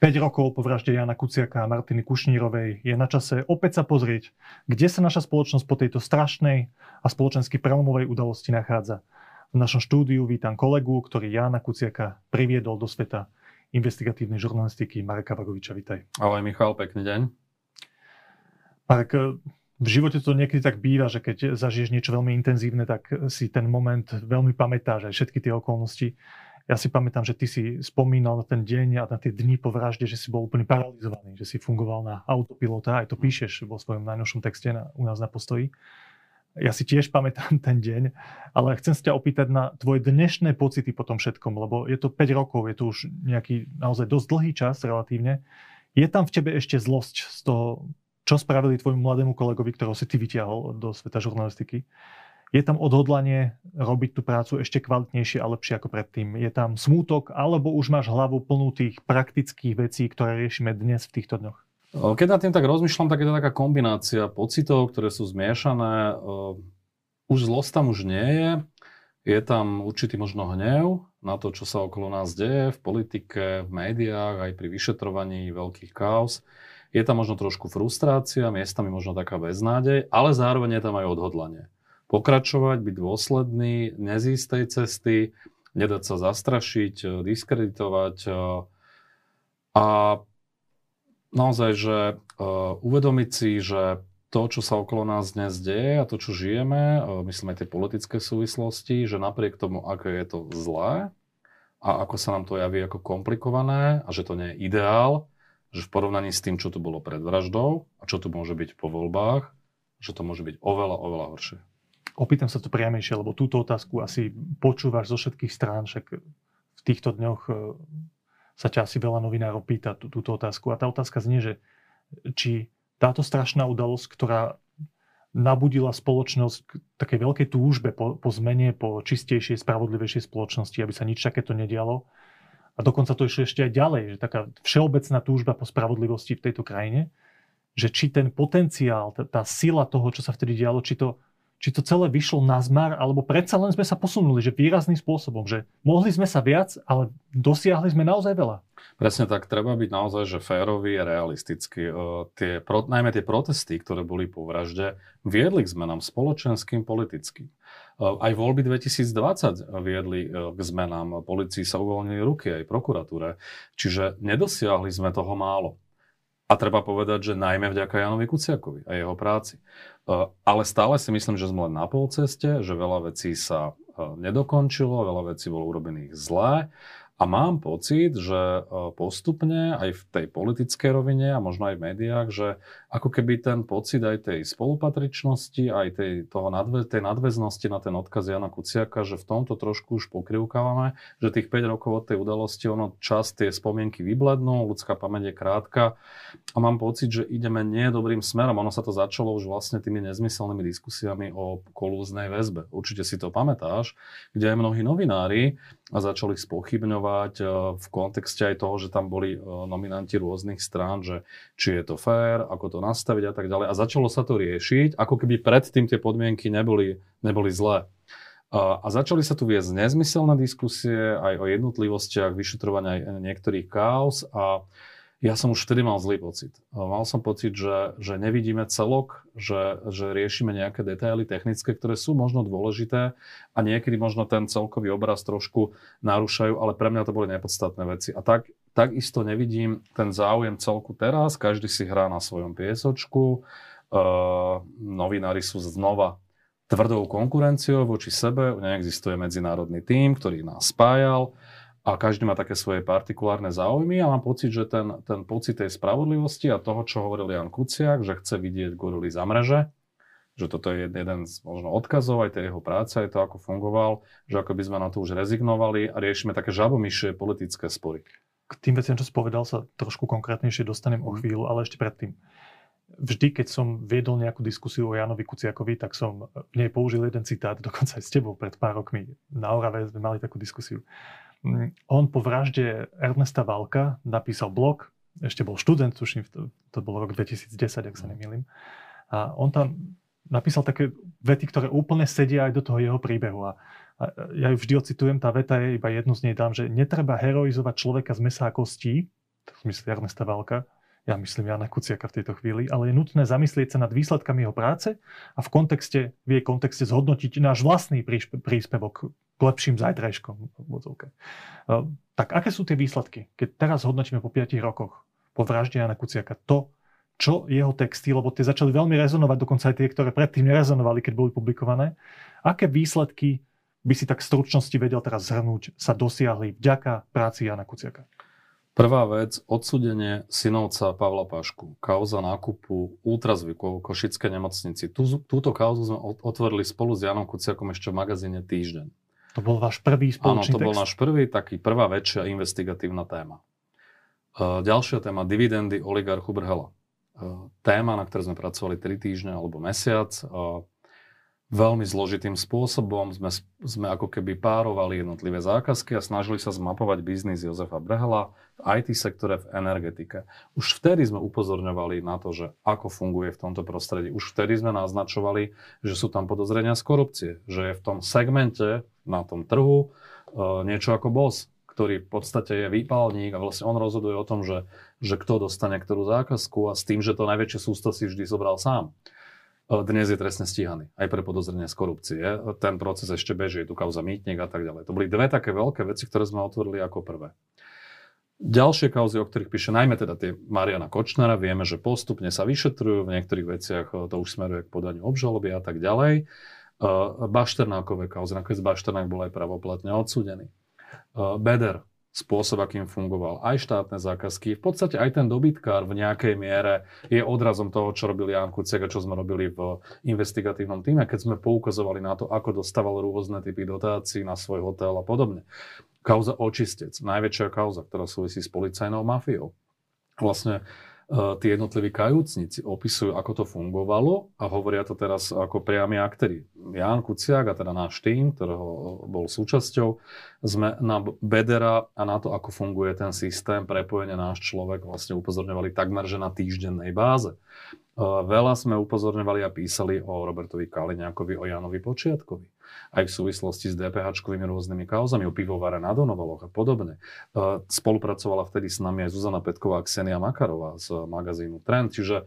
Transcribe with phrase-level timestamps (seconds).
[0.00, 4.32] 5 rokov po vražde Jana Kuciaka a Martiny Kušnírovej je na čase opäť sa pozrieť,
[4.64, 6.72] kde sa naša spoločnosť po tejto strašnej
[7.04, 9.04] a spoločensky prelomovej udalosti nachádza.
[9.52, 13.28] V našom štúdiu vítam kolegu, ktorý Jana Kuciaka priviedol do sveta
[13.76, 15.76] investigatívnej žurnalistiky Mareka Vagoviča.
[15.76, 16.08] Vítaj.
[16.16, 17.20] Ahoj Michal, pekný deň.
[18.88, 19.36] Marek,
[19.80, 23.68] v živote to niekedy tak býva, že keď zažiješ niečo veľmi intenzívne, tak si ten
[23.68, 26.16] moment veľmi pamätáš, aj všetky tie okolnosti.
[26.70, 29.74] Ja si pamätám, že ty si spomínal na ten deň a na tie dni po
[29.74, 33.74] vražde, že si bol úplne paralizovaný, že si fungoval na autopilota, aj to píšeš vo
[33.74, 35.74] svojom najnovšom texte na, u nás na postoji.
[36.54, 38.14] Ja si tiež pamätám ten deň,
[38.54, 42.06] ale chcem sa ťa opýtať na tvoje dnešné pocity po tom všetkom, lebo je to
[42.06, 45.42] 5 rokov, je to už nejaký naozaj dosť dlhý čas relatívne.
[45.98, 47.90] Je tam v tebe ešte zlosť z toho,
[48.30, 51.82] čo spravili tvojmu mladému kolegovi, ktorého si ty vyťahol do sveta žurnalistiky?
[52.50, 56.34] Je tam odhodlanie robiť tú prácu ešte kvalitnejšie a lepšie ako predtým.
[56.34, 61.14] Je tam smútok, alebo už máš hlavu plnú tých praktických vecí, ktoré riešime dnes v
[61.22, 61.58] týchto dňoch?
[61.90, 66.18] Keď nad tým tak rozmýšľam, tak je to taká kombinácia pocitov, ktoré sú zmiešané.
[67.30, 68.50] Už zlosť tam už nie je.
[69.26, 73.70] Je tam určitý možno hnev na to, čo sa okolo nás deje v politike, v
[73.70, 76.42] médiách, aj pri vyšetrovaní veľkých kaos.
[76.90, 81.70] Je tam možno trošku frustrácia, miestami možno taká beznádej, ale zároveň je tam aj odhodlanie
[82.10, 85.16] pokračovať, byť dôsledný, nezísť tej cesty,
[85.78, 88.34] nedať sa zastrašiť, eh, diskreditovať eh,
[89.78, 89.86] a
[91.30, 96.14] naozaj, že eh, uvedomiť si, že to, čo sa okolo nás dnes deje a to,
[96.14, 101.10] čo žijeme, myslím aj tie politické súvislosti, že napriek tomu, aké je to zlé
[101.82, 105.26] a ako sa nám to javí ako komplikované a že to nie je ideál,
[105.74, 108.78] že v porovnaní s tým, čo tu bolo pred vraždou a čo tu môže byť
[108.78, 109.50] po voľbách,
[109.98, 111.58] že to môže byť oveľa, oveľa horšie.
[112.20, 114.28] Opýtam sa to priamejšie, lebo túto otázku asi
[114.60, 117.52] počúvaš zo všetkých strán, však v týchto dňoch e,
[118.60, 120.68] sa ťa asi veľa novinárov pýta tú, túto otázku.
[120.68, 121.52] A tá otázka znie, že
[122.36, 122.68] či
[123.00, 124.60] táto strašná udalosť, ktorá
[125.32, 126.70] nabudila spoločnosť k
[127.00, 132.04] takej veľkej túžbe po, po zmene, po čistejšej, spravodlivejšej spoločnosti, aby sa nič takéto nedialo.
[132.76, 136.66] A dokonca to išlo ešte aj ďalej, že taká všeobecná túžba po spravodlivosti v tejto
[136.66, 137.08] krajine,
[137.78, 141.16] že či ten potenciál, tá, tá sila toho, čo sa vtedy dialo, či to
[141.60, 145.44] či to celé vyšlo na zmar, alebo predsa len sme sa posunuli, že výrazným spôsobom,
[145.44, 148.64] že mohli sme sa viac, ale dosiahli sme naozaj veľa.
[148.96, 151.92] Presne tak, treba byť naozaj, že férový a realistický.
[152.32, 157.52] Tie, najmä tie protesty, ktoré boli po vražde, viedli k zmenám spoločenským, politickým.
[158.00, 161.28] Aj voľby 2020 viedli k zmenám.
[161.28, 163.36] Policii sa uvoľnili ruky, aj prokuratúre.
[163.76, 165.76] Čiže nedosiahli sme toho málo.
[166.50, 169.62] A treba povedať, že najmä vďaka Janovi Kuciakovi a jeho práci.
[170.10, 174.02] E, ale stále si myslím, že sme len na polceste, že veľa vecí sa e,
[174.18, 176.66] nedokončilo, veľa vecí bolo urobených zlé
[177.20, 178.62] a mám pocit, že e,
[178.98, 182.48] postupne aj v tej politickej rovine a možno aj v médiách, že
[182.90, 187.94] ako keby ten pocit aj tej spolupatričnosti, aj tej, toho nadve, tej nadväznosti na ten
[187.94, 192.18] odkaz Jana Kuciaka, že v tomto trošku už pokrivkávame, že tých 5 rokov od tej
[192.18, 195.82] udalosti, ono čas tie spomienky vyblednú, ľudská pamäť je krátka
[196.50, 198.58] a mám pocit, že ideme nie dobrým smerom.
[198.58, 202.66] Ono sa to začalo už vlastne tými nezmyselnými diskusiami o kolúznej väzbe.
[202.74, 203.94] Určite si to pamätáš,
[204.34, 207.44] kde aj mnohí novinári a začali spochybňovať e,
[207.78, 211.26] v kontexte aj toho, že tam boli e, nominanti rôznych strán, že
[211.58, 213.66] či je to fér, ako to nastaviť a tak ďalej.
[213.70, 217.86] A začalo sa to riešiť, ako keby predtým tie podmienky neboli, neboli zlé.
[218.50, 224.66] A začali sa tu viesť nezmyselné diskusie aj o jednotlivostiach vyšetrovania niektorých kaos a
[225.20, 226.50] ja som už vtedy mal zlý pocit.
[226.72, 232.16] Mal som pocit, že, že nevidíme celok, že, že riešime nejaké detaily technické, ktoré sú
[232.16, 233.12] možno dôležité
[233.52, 238.10] a niekedy možno ten celkový obraz trošku narúšajú, ale pre mňa to boli nepodstatné veci.
[238.16, 238.48] A tak,
[238.80, 243.44] takisto nevidím ten záujem celku teraz, každý si hrá na svojom piesočku,
[243.92, 246.16] uh, novinári sú znova
[246.64, 251.36] tvrdou konkurenciou voči sebe, neexistuje medzinárodný tím, ktorý nás spájal,
[251.80, 254.04] a každý má také svoje partikulárne záujmy.
[254.04, 258.04] A mám pocit, že ten, ten pocit tej spravodlivosti a toho, čo hovoril Jan Kuciak,
[258.04, 259.72] že chce vidieť gorily za mreže,
[260.36, 264.04] že toto je jeden z možno odkazov aj tej jeho práce, aj to, ako fungoval,
[264.28, 268.04] že ako by sme na to už rezignovali a riešime také žabomyšie politické spory.
[268.50, 271.16] K tým veciam, čo si povedal, sa trošku konkrétnejšie dostanem o mhm.
[271.22, 272.18] chvíľu, ale ešte predtým.
[272.90, 277.22] vždy, keď som viedol nejakú diskusiu o Janovi Kuciakovi, tak som v nej použil jeden
[277.22, 279.06] citát, dokonca aj s tebou pred pár rokmi.
[279.30, 280.82] Na Orave sme mali takú diskusiu.
[281.46, 284.90] Mm, on po vražde Ernesta Valka napísal blog,
[285.22, 286.26] ešte bol študent, tuším,
[286.70, 288.46] to, bol rok 2010, ak sa nemýlim.
[289.10, 289.96] A on tam
[290.30, 290.94] napísal také
[291.26, 293.50] vety, ktoré úplne sedia aj do toho jeho príbehu.
[293.50, 293.58] A
[294.32, 297.74] ja ju vždy ocitujem, tá veta je, iba jednu z nej dám, že netreba heroizovať
[297.76, 299.12] človeka z mesa a kostí,
[299.44, 300.64] v zmysle Ernesta Valka,
[301.08, 304.54] ja myslím Jana Kuciaka v tejto chvíli, ale je nutné zamyslieť sa nad výsledkami jeho
[304.54, 305.00] práce
[305.32, 308.04] a v kontexte, v jej kontexte zhodnotiť náš vlastný
[308.44, 310.36] príspevok k lepším zajtrajškom.
[312.14, 315.02] Tak aké sú tie výsledky, keď teraz hodnotíme po 5 rokoch
[315.32, 316.68] po vražde Jana Kuciaka to,
[317.16, 321.12] čo jeho texty, lebo tie začali veľmi rezonovať, dokonca aj tie, ktoré predtým nerezonovali, keď
[321.16, 321.96] boli publikované.
[322.44, 323.40] Aké výsledky
[323.84, 328.04] by si tak v stručnosti vedel teraz zhrnúť, sa dosiahli vďaka práci Jana Kuciaka?
[328.70, 331.76] Prvá vec, odsudenie synovca Pavla Pašku.
[331.82, 334.86] Kauza nákupu ultrazvykov v Košickej nemocnici.
[334.88, 338.88] Tú, túto kauzu sme otvorili spolu s Janom Kuciakom ešte v magazíne Týždeň.
[339.36, 340.68] To bol váš prvý spoločný Áno, to text?
[340.70, 343.42] bol náš prvý, taký prvá väčšia investigatívna téma.
[344.38, 346.70] E, ďalšia téma, dividendy oligarchu Brhela.
[346.70, 346.72] E,
[347.62, 350.10] téma, na ktorej sme pracovali 3 týždne alebo mesiac.
[350.14, 350.24] E,
[351.50, 353.10] veľmi zložitým spôsobom.
[353.10, 353.30] Sme,
[353.66, 358.30] sme ako keby párovali jednotlivé zákazky a snažili sa zmapovať biznis Jozefa Brehela
[358.62, 360.22] v IT sektore, v energetike.
[360.54, 364.14] Už vtedy sme upozorňovali na to, že ako funguje v tomto prostredí.
[364.14, 365.50] Už vtedy sme naznačovali,
[365.82, 369.90] že sú tam podozrenia z korupcie, že je v tom segmente, na tom trhu,
[370.30, 374.46] e, niečo ako boss, ktorý v podstate je výpalník a vlastne on rozhoduje o tom,
[374.46, 374.68] že,
[375.02, 378.54] že kto dostane ktorú zákazku a s tým, že to najväčšie sústo si vždy zobral
[378.60, 378.94] sám.
[379.70, 382.18] Dnes je trestne stíhaný, aj pre podozrenie z korupcie.
[382.58, 384.82] Ten proces ešte beží, je tu kauza mýtnik a tak ďalej.
[384.82, 387.30] To boli dve také veľké veci, ktoré sme otvorili ako prvé.
[388.42, 393.06] Ďalšie kauzy, o ktorých píše najmä teda tie Mariana Kočnera, vieme, že postupne sa vyšetrujú,
[393.06, 396.26] v niektorých veciach to už smeruje k podaniu obžaloby a tak ďalej.
[397.30, 400.50] Bašternákové kauzy, nakoniec Bašternák bol aj pravoplatne odsúdený.
[401.14, 404.58] Beder, spôsob, akým fungoval aj štátne zákazky.
[404.58, 408.82] V podstate aj ten dobytkár v nejakej miere je odrazom toho, čo robil Jan Kuciak
[408.82, 413.38] a čo sme robili v investigatívnom týme, keď sme poukazovali na to, ako dostával rôzne
[413.46, 415.46] typy dotácií na svoj hotel a podobne.
[416.02, 419.54] Kauza očistec, najväčšia kauza, ktorá súvisí s policajnou mafiou.
[420.18, 420.66] Vlastne
[421.10, 426.46] tí jednotliví kajúcnici opisujú, ako to fungovalo a hovoria to teraz ako priami aktéri.
[426.54, 429.98] Jan Kuciak a teda náš tým, ktorého bol súčasťou,
[430.46, 435.74] sme na Bedera a na to, ako funguje ten systém prepojenia náš človek vlastne upozorňovali
[435.74, 437.34] takmer, že na týždennej báze.
[437.34, 442.59] Eh, veľa sme upozorňovali a písali o Robertovi Kaliňákovi, o Janovi Počiatkovi
[442.90, 446.98] aj v súvislosti s DPH-čkovými rôznymi kauzami, o pivovare na Donovaloch a podobne.
[447.32, 452.26] E, spolupracovala vtedy s nami aj Zuzana Petková a Ksenia Makarová z magazínu Trend, čiže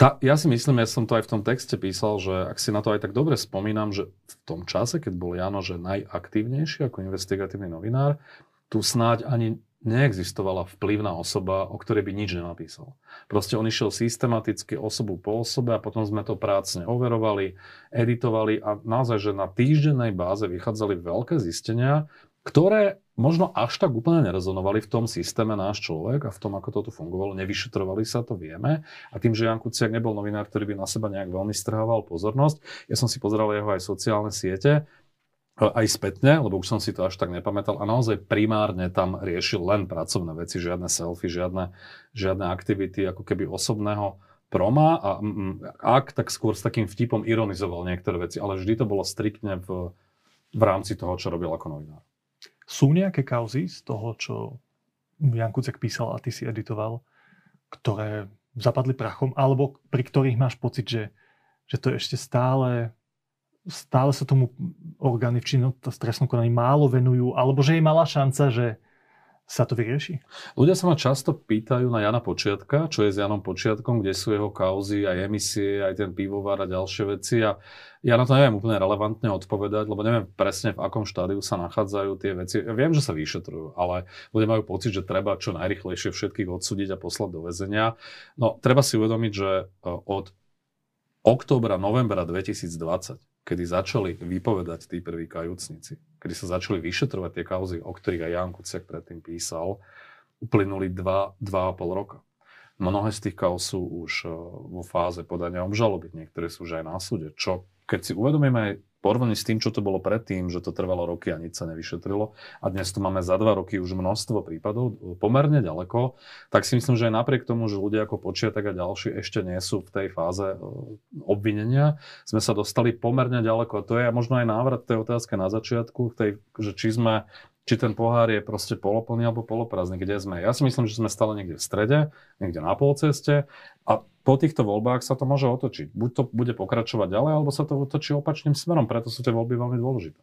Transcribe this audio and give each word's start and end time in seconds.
tá, 0.00 0.16
ja 0.24 0.32
si 0.40 0.48
myslím, 0.48 0.80
ja 0.80 0.88
som 0.88 1.04
to 1.04 1.12
aj 1.12 1.28
v 1.28 1.32
tom 1.36 1.42
texte 1.44 1.76
písal, 1.76 2.16
že 2.16 2.32
ak 2.48 2.56
si 2.56 2.72
na 2.72 2.80
to 2.80 2.96
aj 2.96 3.04
tak 3.04 3.12
dobre 3.12 3.36
spomínam, 3.36 3.92
že 3.92 4.08
v 4.08 4.34
tom 4.48 4.64
čase, 4.64 4.96
keď 4.96 5.12
bol 5.12 5.36
Jano 5.36 5.60
že 5.60 5.76
najaktívnejší 5.76 6.88
ako 6.88 7.04
investigatívny 7.04 7.68
novinár, 7.68 8.16
tu 8.72 8.80
snáď 8.80 9.28
ani 9.28 9.60
neexistovala 9.80 10.68
vplyvná 10.76 11.16
osoba, 11.16 11.64
o 11.64 11.80
ktorej 11.80 12.04
by 12.04 12.12
nič 12.12 12.36
nenapísal. 12.36 13.00
Proste 13.32 13.56
on 13.56 13.64
išiel 13.64 13.88
systematicky 13.88 14.76
osobu 14.76 15.16
po 15.16 15.40
osobe 15.40 15.72
a 15.72 15.80
potom 15.80 16.04
sme 16.04 16.20
to 16.20 16.36
prácne 16.36 16.84
overovali, 16.84 17.56
editovali 17.88 18.60
a 18.60 18.76
naozaj, 18.76 19.30
že 19.30 19.32
na 19.32 19.48
týždennej 19.48 20.12
báze 20.12 20.44
vychádzali 20.44 21.00
veľké 21.00 21.40
zistenia, 21.40 22.12
ktoré 22.40 23.00
možno 23.20 23.52
až 23.52 23.76
tak 23.76 23.92
úplne 23.92 24.24
nerezonovali 24.24 24.80
v 24.80 24.88
tom 24.88 25.04
systéme 25.04 25.52
náš 25.52 25.84
človek 25.84 26.24
a 26.24 26.32
v 26.32 26.40
tom, 26.40 26.56
ako 26.56 26.68
to 26.72 26.80
tu 26.88 26.90
fungovalo. 26.96 27.36
Nevyšetrovali 27.36 28.00
sa, 28.08 28.24
to 28.24 28.32
vieme. 28.32 28.80
A 29.12 29.16
tým, 29.20 29.36
že 29.36 29.44
Jan 29.44 29.60
Kuciak 29.60 29.92
nebol 29.92 30.16
novinár, 30.16 30.48
ktorý 30.48 30.72
by 30.72 30.74
na 30.80 30.88
seba 30.88 31.12
nejak 31.12 31.28
veľmi 31.28 31.52
strhával 31.52 32.00
pozornosť, 32.08 32.88
ja 32.88 32.96
som 32.96 33.12
si 33.12 33.20
pozeral 33.20 33.52
jeho 33.52 33.68
aj 33.68 33.84
sociálne 33.84 34.32
siete, 34.32 34.88
aj 35.58 35.86
spätne, 35.92 36.40
lebo 36.40 36.56
už 36.56 36.76
som 36.76 36.80
si 36.80 36.94
to 36.94 37.04
až 37.04 37.20
tak 37.20 37.28
nepamätal 37.28 37.76
a 37.76 37.84
naozaj 37.84 38.24
primárne 38.24 38.88
tam 38.88 39.20
riešil 39.20 39.60
len 39.60 39.84
pracovné 39.84 40.32
veci, 40.32 40.56
žiadne 40.56 40.88
selfie, 40.88 41.28
žiadne, 41.28 41.74
žiadne 42.16 42.48
aktivity 42.48 43.04
ako 43.04 43.26
keby 43.26 43.44
osobného 43.44 44.16
proma 44.48 44.98
a 44.98 45.10
ak, 45.78 46.16
tak 46.16 46.32
skôr 46.32 46.56
s 46.56 46.64
takým 46.64 46.88
vtipom 46.88 47.22
ironizoval 47.28 47.86
niektoré 47.86 48.24
veci, 48.24 48.40
ale 48.40 48.56
vždy 48.56 48.82
to 48.82 48.84
bolo 48.88 49.04
striktne 49.04 49.60
v, 49.60 49.92
v 50.50 50.62
rámci 50.64 50.96
toho, 50.96 51.14
čo 51.20 51.28
robil 51.28 51.52
ako 51.52 51.66
novinár. 51.76 52.02
Sú 52.64 52.90
nejaké 52.90 53.22
kauzy 53.22 53.68
z 53.68 53.84
toho, 53.84 54.16
čo 54.16 54.34
Jan 55.20 55.52
Kucek 55.52 55.76
písal 55.76 56.16
a 56.16 56.22
ty 56.22 56.32
si 56.32 56.48
editoval, 56.48 57.04
ktoré 57.68 58.32
zapadli 58.56 58.96
prachom, 58.96 59.36
alebo 59.38 59.78
pri 59.92 60.02
ktorých 60.02 60.40
máš 60.40 60.58
pocit, 60.58 60.88
že, 60.88 61.14
že 61.70 61.76
to 61.78 61.94
ešte 61.94 62.18
stále 62.18 62.90
stále 63.68 64.14
sa 64.16 64.24
tomu 64.24 64.52
orgány 64.96 65.44
v 65.44 65.48
činnom 65.48 65.72
stresnom 65.84 66.30
konaní 66.30 66.48
málo 66.48 66.88
venujú, 66.88 67.36
alebo 67.36 67.60
že 67.60 67.76
je 67.76 67.82
malá 67.84 68.08
šanca, 68.08 68.48
že 68.48 68.66
sa 69.50 69.66
to 69.66 69.74
vyrieši? 69.74 70.22
Ľudia 70.54 70.78
sa 70.78 70.86
ma 70.86 70.94
často 70.94 71.34
pýtajú 71.34 71.90
na 71.90 72.06
Jana 72.06 72.22
Počiatka, 72.22 72.86
čo 72.86 73.02
je 73.02 73.10
s 73.10 73.18
Janom 73.18 73.42
Počiatkom, 73.42 73.98
kde 73.98 74.14
sú 74.14 74.30
jeho 74.30 74.46
kauzy, 74.54 75.02
aj 75.10 75.26
emisie, 75.26 75.82
aj 75.82 75.98
ten 75.98 76.14
pivovar 76.14 76.62
a 76.62 76.70
ďalšie 76.70 77.18
veci. 77.18 77.42
A 77.42 77.58
ja 78.06 78.14
na 78.14 78.22
to 78.30 78.38
neviem 78.38 78.62
úplne 78.62 78.78
relevantne 78.78 79.26
odpovedať, 79.26 79.90
lebo 79.90 80.06
neviem 80.06 80.30
presne 80.38 80.70
v 80.70 80.86
akom 80.86 81.02
štádiu 81.02 81.42
sa 81.42 81.58
nachádzajú 81.58 82.10
tie 82.22 82.38
veci. 82.38 82.62
Ja 82.62 82.78
viem, 82.78 82.94
že 82.94 83.02
sa 83.02 83.10
vyšetrujú, 83.10 83.74
ale 83.74 84.06
ľudia 84.30 84.54
majú 84.54 84.62
pocit, 84.62 84.94
že 84.94 85.02
treba 85.02 85.34
čo 85.34 85.50
najrychlejšie 85.58 86.14
všetkých 86.14 86.46
odsúdiť 86.46 86.94
a 86.94 87.00
poslať 87.02 87.28
do 87.34 87.40
väzenia. 87.42 87.98
No, 88.38 88.54
treba 88.62 88.86
si 88.86 89.02
uvedomiť, 89.02 89.32
že 89.34 89.66
e, 89.66 89.90
od 89.90 90.30
októbra, 91.26 91.74
novembra 91.74 92.22
2020 92.22 93.29
kedy 93.44 93.64
začali 93.66 94.10
vypovedať 94.20 94.86
tí 94.86 94.98
prví 95.00 95.26
kajúcnici, 95.26 95.96
kedy 96.20 96.34
sa 96.36 96.60
začali 96.60 96.78
vyšetrovať 96.78 97.30
tie 97.40 97.44
kauzy, 97.44 97.76
o 97.80 97.90
ktorých 97.90 98.28
aj 98.28 98.32
Jan 98.32 98.50
Kuciak 98.52 98.84
predtým 98.86 99.20
písal, 99.24 99.80
uplynuli 100.40 100.92
2-2,5 100.92 101.98
roka. 101.98 102.24
Mnohé 102.80 103.12
z 103.12 103.28
tých 103.28 103.36
kauz 103.36 103.60
sú 103.60 103.84
už 103.84 104.24
e, 104.24 104.32
vo 104.72 104.80
fáze 104.80 105.20
podania 105.20 105.60
obžaloby, 105.68 106.16
niektoré 106.16 106.48
sú 106.48 106.64
už 106.64 106.80
aj 106.80 106.84
na 106.88 106.96
súde, 106.96 107.36
čo 107.36 107.68
keď 107.84 108.00
si 108.00 108.12
uvedomíme 108.16 108.80
porovnaní 109.00 109.36
s 109.36 109.44
tým, 109.44 109.58
čo 109.60 109.72
to 109.72 109.80
bolo 109.80 110.00
predtým, 110.00 110.52
že 110.52 110.60
to 110.60 110.76
trvalo 110.76 111.08
roky 111.08 111.32
a 111.32 111.40
nič 111.40 111.56
sa 111.56 111.64
nevyšetrilo 111.68 112.36
a 112.60 112.66
dnes 112.68 112.88
tu 112.92 113.00
máme 113.00 113.24
za 113.24 113.40
dva 113.40 113.56
roky 113.56 113.80
už 113.80 113.96
množstvo 113.96 114.44
prípadov, 114.44 114.96
pomerne 115.16 115.64
ďaleko, 115.64 116.20
tak 116.52 116.68
si 116.68 116.76
myslím, 116.76 117.00
že 117.00 117.08
aj 117.08 117.14
napriek 117.16 117.48
tomu, 117.48 117.66
že 117.66 117.80
ľudia 117.80 118.04
ako 118.04 118.20
Počiatek 118.20 118.70
a 118.70 118.76
ďalší 118.76 119.16
ešte 119.20 119.40
nie 119.40 119.58
sú 119.58 119.80
v 119.80 119.90
tej 119.90 120.06
fáze 120.12 120.54
e, 120.54 120.56
obvinenia, 121.24 121.96
sme 122.28 122.44
sa 122.44 122.52
dostali 122.52 122.92
pomerne 122.92 123.40
ďaleko. 123.40 123.80
A 123.80 123.86
to 123.86 123.94
je 123.96 124.12
možno 124.12 124.38
aj 124.40 124.46
návrat 124.46 124.84
tej 124.84 125.02
otázke 125.02 125.34
na 125.40 125.48
začiatku, 125.48 126.12
tej, 126.14 126.38
že 126.60 126.76
či 126.76 126.92
sme 126.92 127.24
či 127.68 127.74
ten 127.76 127.92
pohár 127.94 128.32
je 128.32 128.40
proste 128.40 128.74
poloplný 128.74 129.28
alebo 129.28 129.46
poloprázdny, 129.46 130.00
kde 130.00 130.16
sme. 130.18 130.42
Ja 130.42 130.50
si 130.56 130.64
myslím, 130.64 130.88
že 130.88 130.98
sme 130.98 131.12
stále 131.12 131.36
niekde 131.38 131.60
v 131.60 131.62
strede, 131.62 131.98
niekde 132.40 132.60
na 132.64 132.72
polceste 132.74 133.46
a 133.84 133.92
po 134.24 134.34
týchto 134.36 134.64
voľbách 134.64 135.00
sa 135.00 135.16
to 135.16 135.24
môže 135.24 135.48
otočiť. 135.48 135.96
Buď 135.96 136.10
to 136.12 136.22
bude 136.28 136.52
pokračovať 136.56 137.08
ďalej, 137.08 137.32
alebo 137.40 137.50
sa 137.52 137.64
to 137.64 137.80
otočí 137.80 138.12
opačným 138.12 138.52
smerom, 138.52 138.84
preto 138.84 139.08
sú 139.08 139.24
tie 139.24 139.32
voľby 139.32 139.56
veľmi 139.56 139.78
dôležité. 139.80 140.20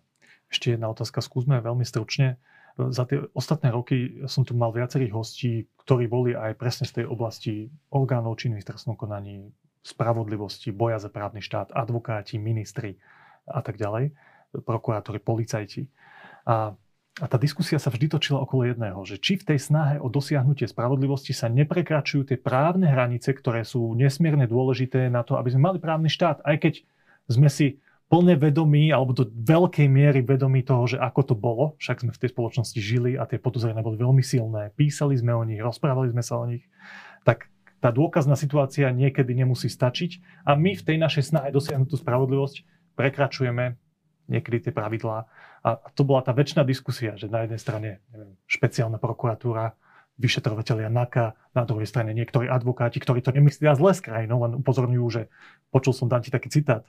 Ešte 0.47 0.77
jedna 0.77 0.87
otázka, 0.93 1.19
skúsme 1.19 1.59
veľmi 1.59 1.83
stručne. 1.83 2.39
Za 2.77 3.09
tie 3.09 3.25
ostatné 3.33 3.73
roky 3.73 4.21
som 4.29 4.45
tu 4.45 4.53
mal 4.53 4.69
viacerých 4.69 5.11
hostí, 5.11 5.65
ktorí 5.81 6.05
boli 6.05 6.37
aj 6.37 6.61
presne 6.61 6.85
z 6.85 7.01
tej 7.01 7.05
oblasti 7.09 7.73
orgánov 7.89 8.37
činných 8.37 8.69
trestnom 8.69 8.93
konaní, 8.93 9.49
spravodlivosti, 9.81 10.69
boja 10.69 11.01
za 11.01 11.09
právny 11.09 11.41
štát, 11.41 11.73
advokáti, 11.73 12.37
ministri 12.37 13.01
a 13.49 13.65
tak 13.65 13.81
ďalej, 13.81 14.13
prokurátori, 14.61 15.17
policajti. 15.17 15.89
A 16.45 16.77
a 17.17 17.25
tá 17.25 17.41
diskusia 17.41 17.81
sa 17.81 17.89
vždy 17.89 18.13
točila 18.13 18.45
okolo 18.45 18.69
jedného, 18.69 19.01
že 19.01 19.17
či 19.17 19.41
v 19.41 19.53
tej 19.53 19.59
snahe 19.59 19.97
o 19.97 20.05
dosiahnutie 20.05 20.69
spravodlivosti 20.69 21.33
sa 21.33 21.49
neprekračujú 21.49 22.29
tie 22.29 22.37
právne 22.37 22.85
hranice, 22.85 23.33
ktoré 23.33 23.65
sú 23.65 23.97
nesmierne 23.97 24.45
dôležité 24.45 25.09
na 25.09 25.25
to, 25.25 25.33
aby 25.33 25.49
sme 25.49 25.73
mali 25.73 25.77
právny 25.81 26.13
štát, 26.13 26.45
aj 26.45 26.55
keď 26.61 26.73
sme 27.25 27.49
si 27.49 27.81
plne 28.07 28.37
vedomí, 28.39 28.93
alebo 28.93 29.17
do 29.17 29.25
veľkej 29.27 29.89
miery 29.89 30.21
vedomí 30.23 30.61
toho, 30.63 30.87
že 30.87 30.97
ako 31.01 31.21
to 31.33 31.35
bolo, 31.35 31.65
však 31.81 32.05
sme 32.05 32.11
v 32.13 32.21
tej 32.21 32.29
spoločnosti 32.31 32.79
žili 32.79 33.11
a 33.19 33.25
tie 33.27 33.41
podozrenia 33.41 33.83
boli 33.83 33.99
veľmi 33.99 34.23
silné, 34.23 34.71
písali 34.77 35.17
sme 35.17 35.35
o 35.35 35.43
nich, 35.43 35.59
rozprávali 35.59 36.13
sme 36.13 36.23
sa 36.23 36.39
o 36.39 36.45
nich, 36.47 36.63
tak 37.27 37.49
tá 37.81 37.89
dôkazná 37.89 38.37
situácia 38.39 38.93
niekedy 38.93 39.33
nemusí 39.33 39.67
stačiť 39.67 40.45
a 40.47 40.55
my 40.55 40.77
v 40.77 40.85
tej 40.85 40.97
našej 41.01 41.23
snahe 41.33 41.49
dosiahnuť 41.49 41.89
tú 41.89 41.97
spravodlivosť 41.99 42.63
prekračujeme 42.95 43.75
niekedy 44.31 44.69
tie 44.69 44.73
pravidlá. 44.73 45.27
A 45.65 45.89
to 45.93 46.05
bola 46.05 46.21
tá 46.21 46.31
väčšiná 46.33 46.61
diskusia, 46.67 47.17
že 47.17 47.31
na 47.31 47.45
jednej 47.45 47.59
strane 47.61 47.89
neviem, 48.13 48.33
špeciálna 48.45 49.01
prokuratúra, 49.01 49.73
vyšetrovateľia 50.17 50.89
NAKA, 50.89 51.37
na 51.53 51.63
druhej 51.65 51.85
strane 51.85 52.09
niektorí 52.13 52.49
advokáti, 52.49 52.97
ktorí 52.97 53.21
to 53.21 53.29
nemyslia 53.29 53.77
zle 53.77 53.93
s 53.93 54.01
krajinou, 54.01 54.41
len 54.49 54.57
upozorňujú, 54.57 55.05
že 55.13 55.21
počul 55.69 55.93
som 55.93 56.09
dať 56.09 56.21
ti 56.27 56.31
taký 56.33 56.49
citát 56.49 56.83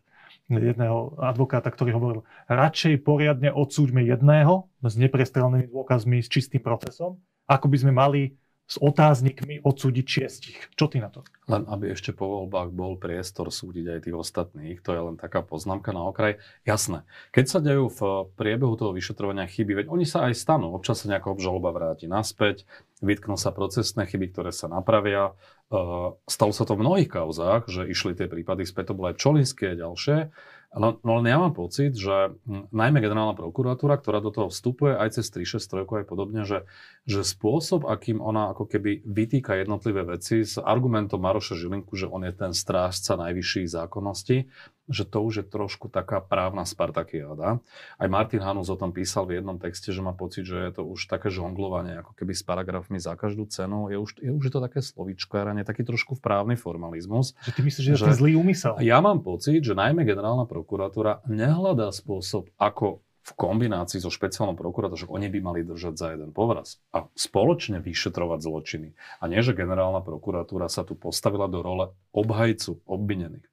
jedného 0.49 1.13
advokáta, 1.21 1.69
ktorý 1.69 1.93
hovoril, 1.93 2.21
radšej 2.49 3.05
poriadne 3.05 3.53
odsúďme 3.53 4.01
jedného 4.01 4.65
s 4.81 4.97
neprestrelnými 4.97 5.69
dôkazmi, 5.69 6.25
s 6.25 6.33
čistým 6.33 6.65
procesom, 6.65 7.21
ako 7.45 7.69
by 7.69 7.77
sme 7.85 7.93
mali 7.93 8.21
s 8.69 8.77
otáznikmi 8.77 9.65
odsúdiť 9.65 10.05
šiestich. 10.05 10.59
Čo 10.77 10.93
ty 10.93 11.01
na 11.01 11.09
to? 11.09 11.25
Len 11.49 11.65
aby 11.65 11.97
ešte 11.97 12.13
po 12.13 12.29
voľbách 12.29 12.69
bol 12.77 13.01
priestor 13.01 13.49
súdiť 13.49 13.97
aj 13.97 14.01
tých 14.05 14.17
ostatných, 14.21 14.85
to 14.85 14.93
je 14.93 15.01
len 15.01 15.17
taká 15.17 15.41
poznámka 15.41 15.97
na 15.97 16.05
okraj. 16.05 16.37
Jasné, 16.69 17.09
keď 17.33 17.45
sa 17.49 17.59
dejú 17.65 17.89
v 17.89 18.01
priebehu 18.37 18.77
toho 18.77 18.93
vyšetrovania 18.93 19.49
chyby, 19.49 19.73
veď 19.73 19.87
oni 19.89 20.05
sa 20.05 20.29
aj 20.29 20.37
stanú, 20.37 20.77
občas 20.77 21.01
sa 21.01 21.09
nejaká 21.09 21.33
obžaloba 21.33 21.73
vráti 21.73 22.05
naspäť, 22.05 22.69
vytknú 23.01 23.41
sa 23.41 23.57
procesné 23.57 24.05
chyby, 24.05 24.37
ktoré 24.37 24.53
sa 24.53 24.69
napravia. 24.69 25.33
Stalo 26.25 26.53
sa 26.57 26.65
to 26.65 26.73
v 26.73 26.81
mnohých 26.81 27.13
kauzách, 27.13 27.69
že 27.69 27.85
išli 27.85 28.17
tie 28.17 28.25
prípady 28.25 28.65
späť, 28.65 28.93
to 28.93 28.97
bolo 28.97 29.13
aj 29.13 29.21
Čolinské 29.21 29.77
a 29.77 29.81
ďalšie. 29.85 30.33
No, 30.69 31.01
no 31.01 31.21
len 31.21 31.33
ja 31.33 31.41
mám 31.41 31.57
pocit, 31.57 31.97
že 31.97 32.37
hm, 32.45 32.69
najmä 32.73 33.01
generálna 33.01 33.33
prokuratúra, 33.33 33.97
ktorá 33.97 34.21
do 34.21 34.29
toho 34.29 34.53
vstupuje 34.53 34.93
aj 34.97 35.21
cez 35.21 35.33
363 35.33 36.05
aj 36.05 36.07
podobne, 36.09 36.45
že, 36.45 36.69
že 37.09 37.25
spôsob, 37.25 37.89
akým 37.89 38.21
ona 38.21 38.53
ako 38.53 38.69
keby 38.69 39.01
vytýka 39.01 39.57
jednotlivé 39.61 40.05
veci 40.05 40.45
s 40.45 40.61
argumentom 40.61 41.25
Maroša 41.25 41.57
Žilinku, 41.57 41.97
že 41.97 42.09
on 42.09 42.25
je 42.25 42.37
ten 42.37 42.53
strážca 42.53 43.17
najvyšších 43.17 43.69
zákonnosti, 43.69 44.49
že 44.88 45.04
to 45.04 45.21
už 45.21 45.35
je 45.40 45.47
trošku 45.47 45.92
taká 45.92 46.18
právna 46.25 46.64
Spartakiáda. 46.64 47.61
Aj 48.00 48.09
Martin 48.09 48.40
Hanus 48.40 48.73
o 48.73 48.76
tom 48.76 48.90
písal 48.90 49.28
v 49.28 49.40
jednom 49.40 49.61
texte, 49.61 49.92
že 49.92 50.00
má 50.00 50.16
pocit, 50.16 50.49
že 50.49 50.57
je 50.57 50.73
to 50.80 50.83
už 50.88 51.07
také 51.07 51.28
žonglovanie, 51.28 52.00
ako 52.00 52.16
keby 52.16 52.33
s 52.33 52.42
paragrafmi 52.42 52.97
za 52.97 53.14
každú 53.14 53.47
cenu. 53.47 53.92
Je 53.92 54.00
už, 54.00 54.11
je 54.18 54.33
už 54.33 54.49
to 54.49 54.59
také 54.64 54.80
slovičkáranie, 54.80 55.62
taký 55.62 55.85
trošku 55.85 56.16
v 56.16 56.25
právny 56.25 56.57
formalizmus. 56.57 57.37
Že 57.45 57.52
ty 57.52 57.61
myslíš, 57.62 57.85
že, 57.85 57.90
že 57.95 58.04
je 58.04 58.09
to 58.09 58.18
zlý 58.18 58.33
úmysel? 58.40 58.75
Ja 58.80 58.99
mám 59.04 59.21
pocit, 59.21 59.61
že 59.62 59.76
najmä 59.76 60.09
generálna 60.09 60.49
prokuratúra 60.49 61.23
nehľadá 61.28 61.92
spôsob, 61.92 62.49
ako 62.57 63.04
v 63.28 63.33
kombinácii 63.37 64.00
so 64.00 64.09
špeciálnou 64.09 64.57
prokurátorom, 64.57 65.12
oni 65.12 65.28
by 65.28 65.38
mali 65.45 65.61
držať 65.61 65.95
za 66.00 66.07
jeden 66.16 66.33
povraz 66.33 66.80
a 66.97 67.04
spoločne 67.12 67.85
vyšetrovať 67.85 68.40
zločiny. 68.40 68.88
A 69.21 69.28
nie, 69.28 69.45
že 69.45 69.52
generálna 69.52 70.00
prokuratúra 70.00 70.73
sa 70.73 70.80
tu 70.80 70.97
postavila 70.97 71.45
do 71.45 71.61
role 71.61 71.92
obhajcu 72.16 72.80
obvinených. 72.88 73.45